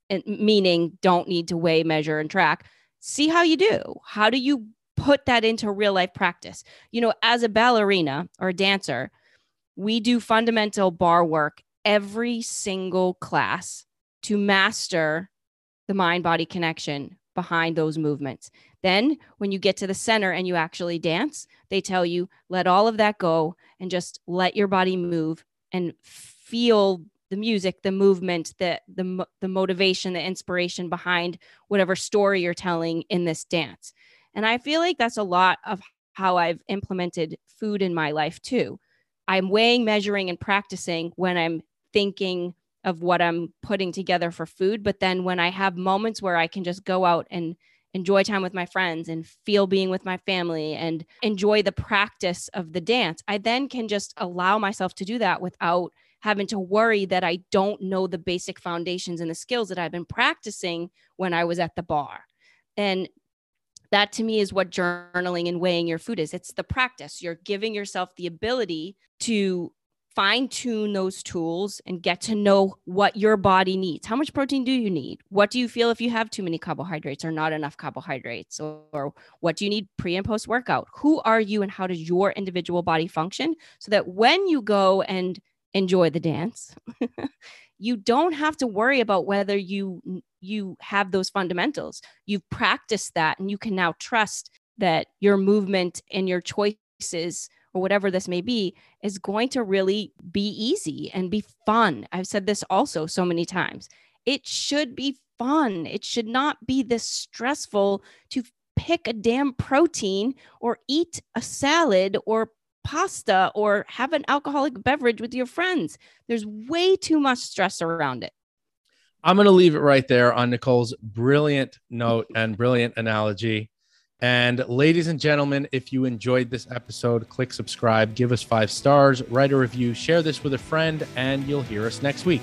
And 0.09 0.23
meaning 0.25 0.97
don't 1.01 1.27
need 1.27 1.49
to 1.49 1.57
weigh, 1.57 1.83
measure, 1.83 2.19
and 2.19 2.29
track. 2.29 2.65
See 2.99 3.27
how 3.27 3.43
you 3.43 3.57
do. 3.57 3.81
How 4.05 4.29
do 4.29 4.37
you 4.37 4.65
put 4.95 5.25
that 5.25 5.43
into 5.43 5.69
real 5.71 5.93
life 5.93 6.13
practice? 6.13 6.63
You 6.91 7.01
know, 7.01 7.13
as 7.21 7.43
a 7.43 7.49
ballerina 7.49 8.29
or 8.39 8.49
a 8.49 8.53
dancer, 8.53 9.11
we 9.75 9.99
do 9.99 10.19
fundamental 10.19 10.91
barre 10.91 11.25
work 11.25 11.61
every 11.83 12.41
single 12.41 13.15
class 13.15 13.85
to 14.23 14.37
master 14.37 15.29
the 15.87 15.93
mind 15.93 16.23
body 16.23 16.45
connection 16.45 17.17
behind 17.35 17.75
those 17.75 17.97
movements. 17.97 18.51
Then, 18.83 19.17
when 19.37 19.51
you 19.51 19.59
get 19.59 19.77
to 19.77 19.87
the 19.87 19.93
center 19.93 20.31
and 20.31 20.45
you 20.45 20.55
actually 20.55 20.99
dance, 20.99 21.47
they 21.69 21.81
tell 21.81 22.05
you, 22.05 22.29
let 22.49 22.67
all 22.67 22.87
of 22.87 22.97
that 22.97 23.17
go 23.17 23.55
and 23.79 23.89
just 23.89 24.19
let 24.27 24.55
your 24.55 24.67
body 24.67 24.97
move 24.97 25.43
and 25.71 25.93
feel 26.03 27.01
the 27.29 27.37
music, 27.37 27.81
the 27.81 27.91
movement, 27.91 28.53
the, 28.59 28.79
the, 28.93 29.25
the 29.41 29.47
motivation, 29.47 30.13
the 30.13 30.21
inspiration 30.21 30.89
behind 30.89 31.39
whatever 31.69 31.95
story 31.95 32.41
you're 32.41 32.53
telling 32.53 33.03
in 33.09 33.23
this 33.25 33.45
dance. 33.45 33.93
And 34.35 34.45
I 34.45 34.57
feel 34.57 34.81
like 34.81 34.97
that's 34.97 35.17
a 35.17 35.23
lot 35.23 35.57
of 35.65 35.81
how 36.11 36.37
I've 36.37 36.61
implemented 36.67 37.37
food 37.47 37.81
in 37.81 37.93
my 37.93 38.11
life 38.11 38.39
too. 38.41 38.79
I'm 39.27 39.49
weighing, 39.49 39.85
measuring, 39.85 40.29
and 40.29 40.39
practicing 40.39 41.11
when 41.15 41.37
I'm 41.37 41.61
thinking 41.93 42.53
of 42.83 43.01
what 43.01 43.21
I'm 43.21 43.53
putting 43.63 43.91
together 43.93 44.29
for 44.29 44.45
food. 44.45 44.83
But 44.83 44.99
then 44.99 45.23
when 45.23 45.39
I 45.39 45.49
have 45.49 45.77
moments 45.77 46.21
where 46.21 46.35
I 46.35 46.47
can 46.47 46.63
just 46.63 46.83
go 46.83 47.05
out 47.05 47.25
and 47.31 47.55
enjoy 47.93 48.23
time 48.23 48.41
with 48.41 48.53
my 48.53 48.65
friends 48.65 49.07
and 49.07 49.25
feel 49.45 49.67
being 49.67 49.89
with 49.89 50.05
my 50.05 50.17
family 50.17 50.73
and 50.73 51.05
enjoy 51.21 51.61
the 51.61 51.71
practice 51.71 52.47
of 52.49 52.73
the 52.73 52.81
dance, 52.81 53.21
I 53.27 53.37
then 53.37 53.69
can 53.69 53.87
just 53.87 54.13
allow 54.17 54.57
myself 54.57 54.95
to 54.95 55.05
do 55.05 55.19
that 55.19 55.41
without 55.41 55.91
having 56.21 56.47
to 56.47 56.57
worry 56.57 57.05
that 57.05 57.23
I 57.23 57.39
don't 57.51 57.81
know 57.81 58.07
the 58.07 58.17
basic 58.17 58.59
foundations 58.59 59.19
and 59.19 59.29
the 59.29 59.35
skills 59.35 59.69
that 59.69 59.77
I've 59.77 59.91
been 59.91 60.05
practicing 60.05 60.89
when 61.17 61.33
I 61.33 61.43
was 61.43 61.59
at 61.59 61.75
the 61.75 61.83
barre. 61.83 62.23
And 62.77 63.09
that 63.91 64.13
to 64.13 64.23
me 64.23 64.39
is 64.39 64.51
what 64.51 64.71
journaling 64.71 65.47
and 65.47 65.59
weighing 65.59 65.85
your 65.85 65.99
food 65.99 66.19
is. 66.19 66.33
It's 66.33 66.53
the 66.53 66.63
practice. 66.63 67.21
You're 67.21 67.39
giving 67.43 67.75
yourself 67.75 68.15
the 68.15 68.25
ability 68.25 68.95
to 69.19 69.71
fine 70.15 70.47
tune 70.47 70.93
those 70.93 71.23
tools 71.23 71.81
and 71.85 72.01
get 72.01 72.21
to 72.21 72.35
know 72.35 72.75
what 72.85 73.15
your 73.15 73.37
body 73.37 73.77
needs. 73.77 74.05
How 74.05 74.15
much 74.15 74.33
protein 74.33 74.63
do 74.63 74.71
you 74.71 74.89
need? 74.89 75.21
What 75.29 75.49
do 75.49 75.59
you 75.59 75.67
feel 75.67 75.89
if 75.89 75.99
you 75.99 76.09
have 76.09 76.29
too 76.29 76.43
many 76.43 76.57
carbohydrates 76.57 77.25
or 77.25 77.31
not 77.31 77.53
enough 77.53 77.77
carbohydrates? 77.77 78.59
Or, 78.59 78.81
or, 78.91 79.13
what 79.39 79.57
do 79.57 79.65
you 79.65 79.69
need 79.69 79.87
pre 79.97 80.15
and 80.15 80.25
post 80.25 80.47
workout? 80.47 80.87
Who 80.95 81.19
are 81.21 81.41
you 81.41 81.61
and 81.61 81.71
how 81.71 81.87
does 81.87 82.01
your 82.01 82.31
individual 82.31 82.83
body 82.83 83.07
function 83.07 83.55
so 83.79 83.89
that 83.91 84.07
when 84.07 84.47
you 84.47 84.61
go 84.61 85.01
and 85.01 85.39
enjoy 85.73 86.09
the 86.09 86.19
dance, 86.19 86.75
you 87.79 87.97
don't 87.97 88.33
have 88.33 88.55
to 88.57 88.67
worry 88.67 88.99
about 88.99 89.25
whether 89.25 89.57
you 89.57 90.21
you 90.41 90.77
have 90.81 91.11
those 91.11 91.29
fundamentals. 91.29 92.01
You've 92.25 92.47
practiced 92.49 93.13
that 93.15 93.39
and 93.39 93.49
you 93.49 93.57
can 93.57 93.75
now 93.75 93.93
trust 93.99 94.51
that 94.77 95.07
your 95.19 95.37
movement 95.37 96.01
and 96.11 96.27
your 96.27 96.41
choices 96.41 97.49
or 97.73 97.81
whatever 97.81 98.11
this 98.11 98.27
may 98.27 98.41
be 98.41 98.75
is 99.01 99.17
going 99.17 99.49
to 99.49 99.63
really 99.63 100.13
be 100.31 100.49
easy 100.49 101.11
and 101.13 101.31
be 101.31 101.43
fun. 101.65 102.07
I've 102.11 102.27
said 102.27 102.45
this 102.45 102.63
also 102.69 103.05
so 103.05 103.25
many 103.25 103.45
times. 103.45 103.89
It 104.25 104.47
should 104.47 104.95
be 104.95 105.17
fun. 105.39 105.85
It 105.85 106.05
should 106.05 106.27
not 106.27 106.65
be 106.65 106.83
this 106.83 107.03
stressful 107.03 108.03
to 108.31 108.43
pick 108.75 109.07
a 109.07 109.13
damn 109.13 109.53
protein 109.53 110.35
or 110.59 110.79
eat 110.87 111.21
a 111.35 111.41
salad 111.41 112.17
or 112.25 112.51
pasta 112.83 113.51
or 113.55 113.85
have 113.87 114.13
an 114.13 114.25
alcoholic 114.27 114.81
beverage 114.81 115.21
with 115.21 115.33
your 115.33 115.45
friends. 115.45 115.97
There's 116.27 116.45
way 116.45 116.95
too 116.95 117.19
much 117.19 117.39
stress 117.39 117.81
around 117.81 118.23
it. 118.23 118.33
I'm 119.23 119.37
going 119.37 119.45
to 119.45 119.51
leave 119.51 119.75
it 119.75 119.79
right 119.79 120.05
there 120.07 120.33
on 120.33 120.49
Nicole's 120.49 120.93
brilliant 121.01 121.79
note 121.89 122.27
and 122.35 122.57
brilliant 122.57 122.95
analogy. 122.97 123.69
And 124.23 124.63
ladies 124.69 125.07
and 125.07 125.19
gentlemen, 125.19 125.67
if 125.73 125.91
you 125.91 126.05
enjoyed 126.05 126.49
this 126.49 126.65
episode, 126.71 127.27
click 127.27 127.51
subscribe, 127.51 128.15
give 128.15 128.31
us 128.31 128.41
five 128.41 128.71
stars, 128.71 129.21
write 129.23 129.51
a 129.51 129.57
review, 129.57 129.93
share 129.93 130.21
this 130.21 130.45
with 130.45 130.53
a 130.53 130.57
friend, 130.57 131.05
and 131.17 131.45
you'll 131.45 131.61
hear 131.61 131.85
us 131.85 132.01
next 132.01 132.25
week. 132.25 132.41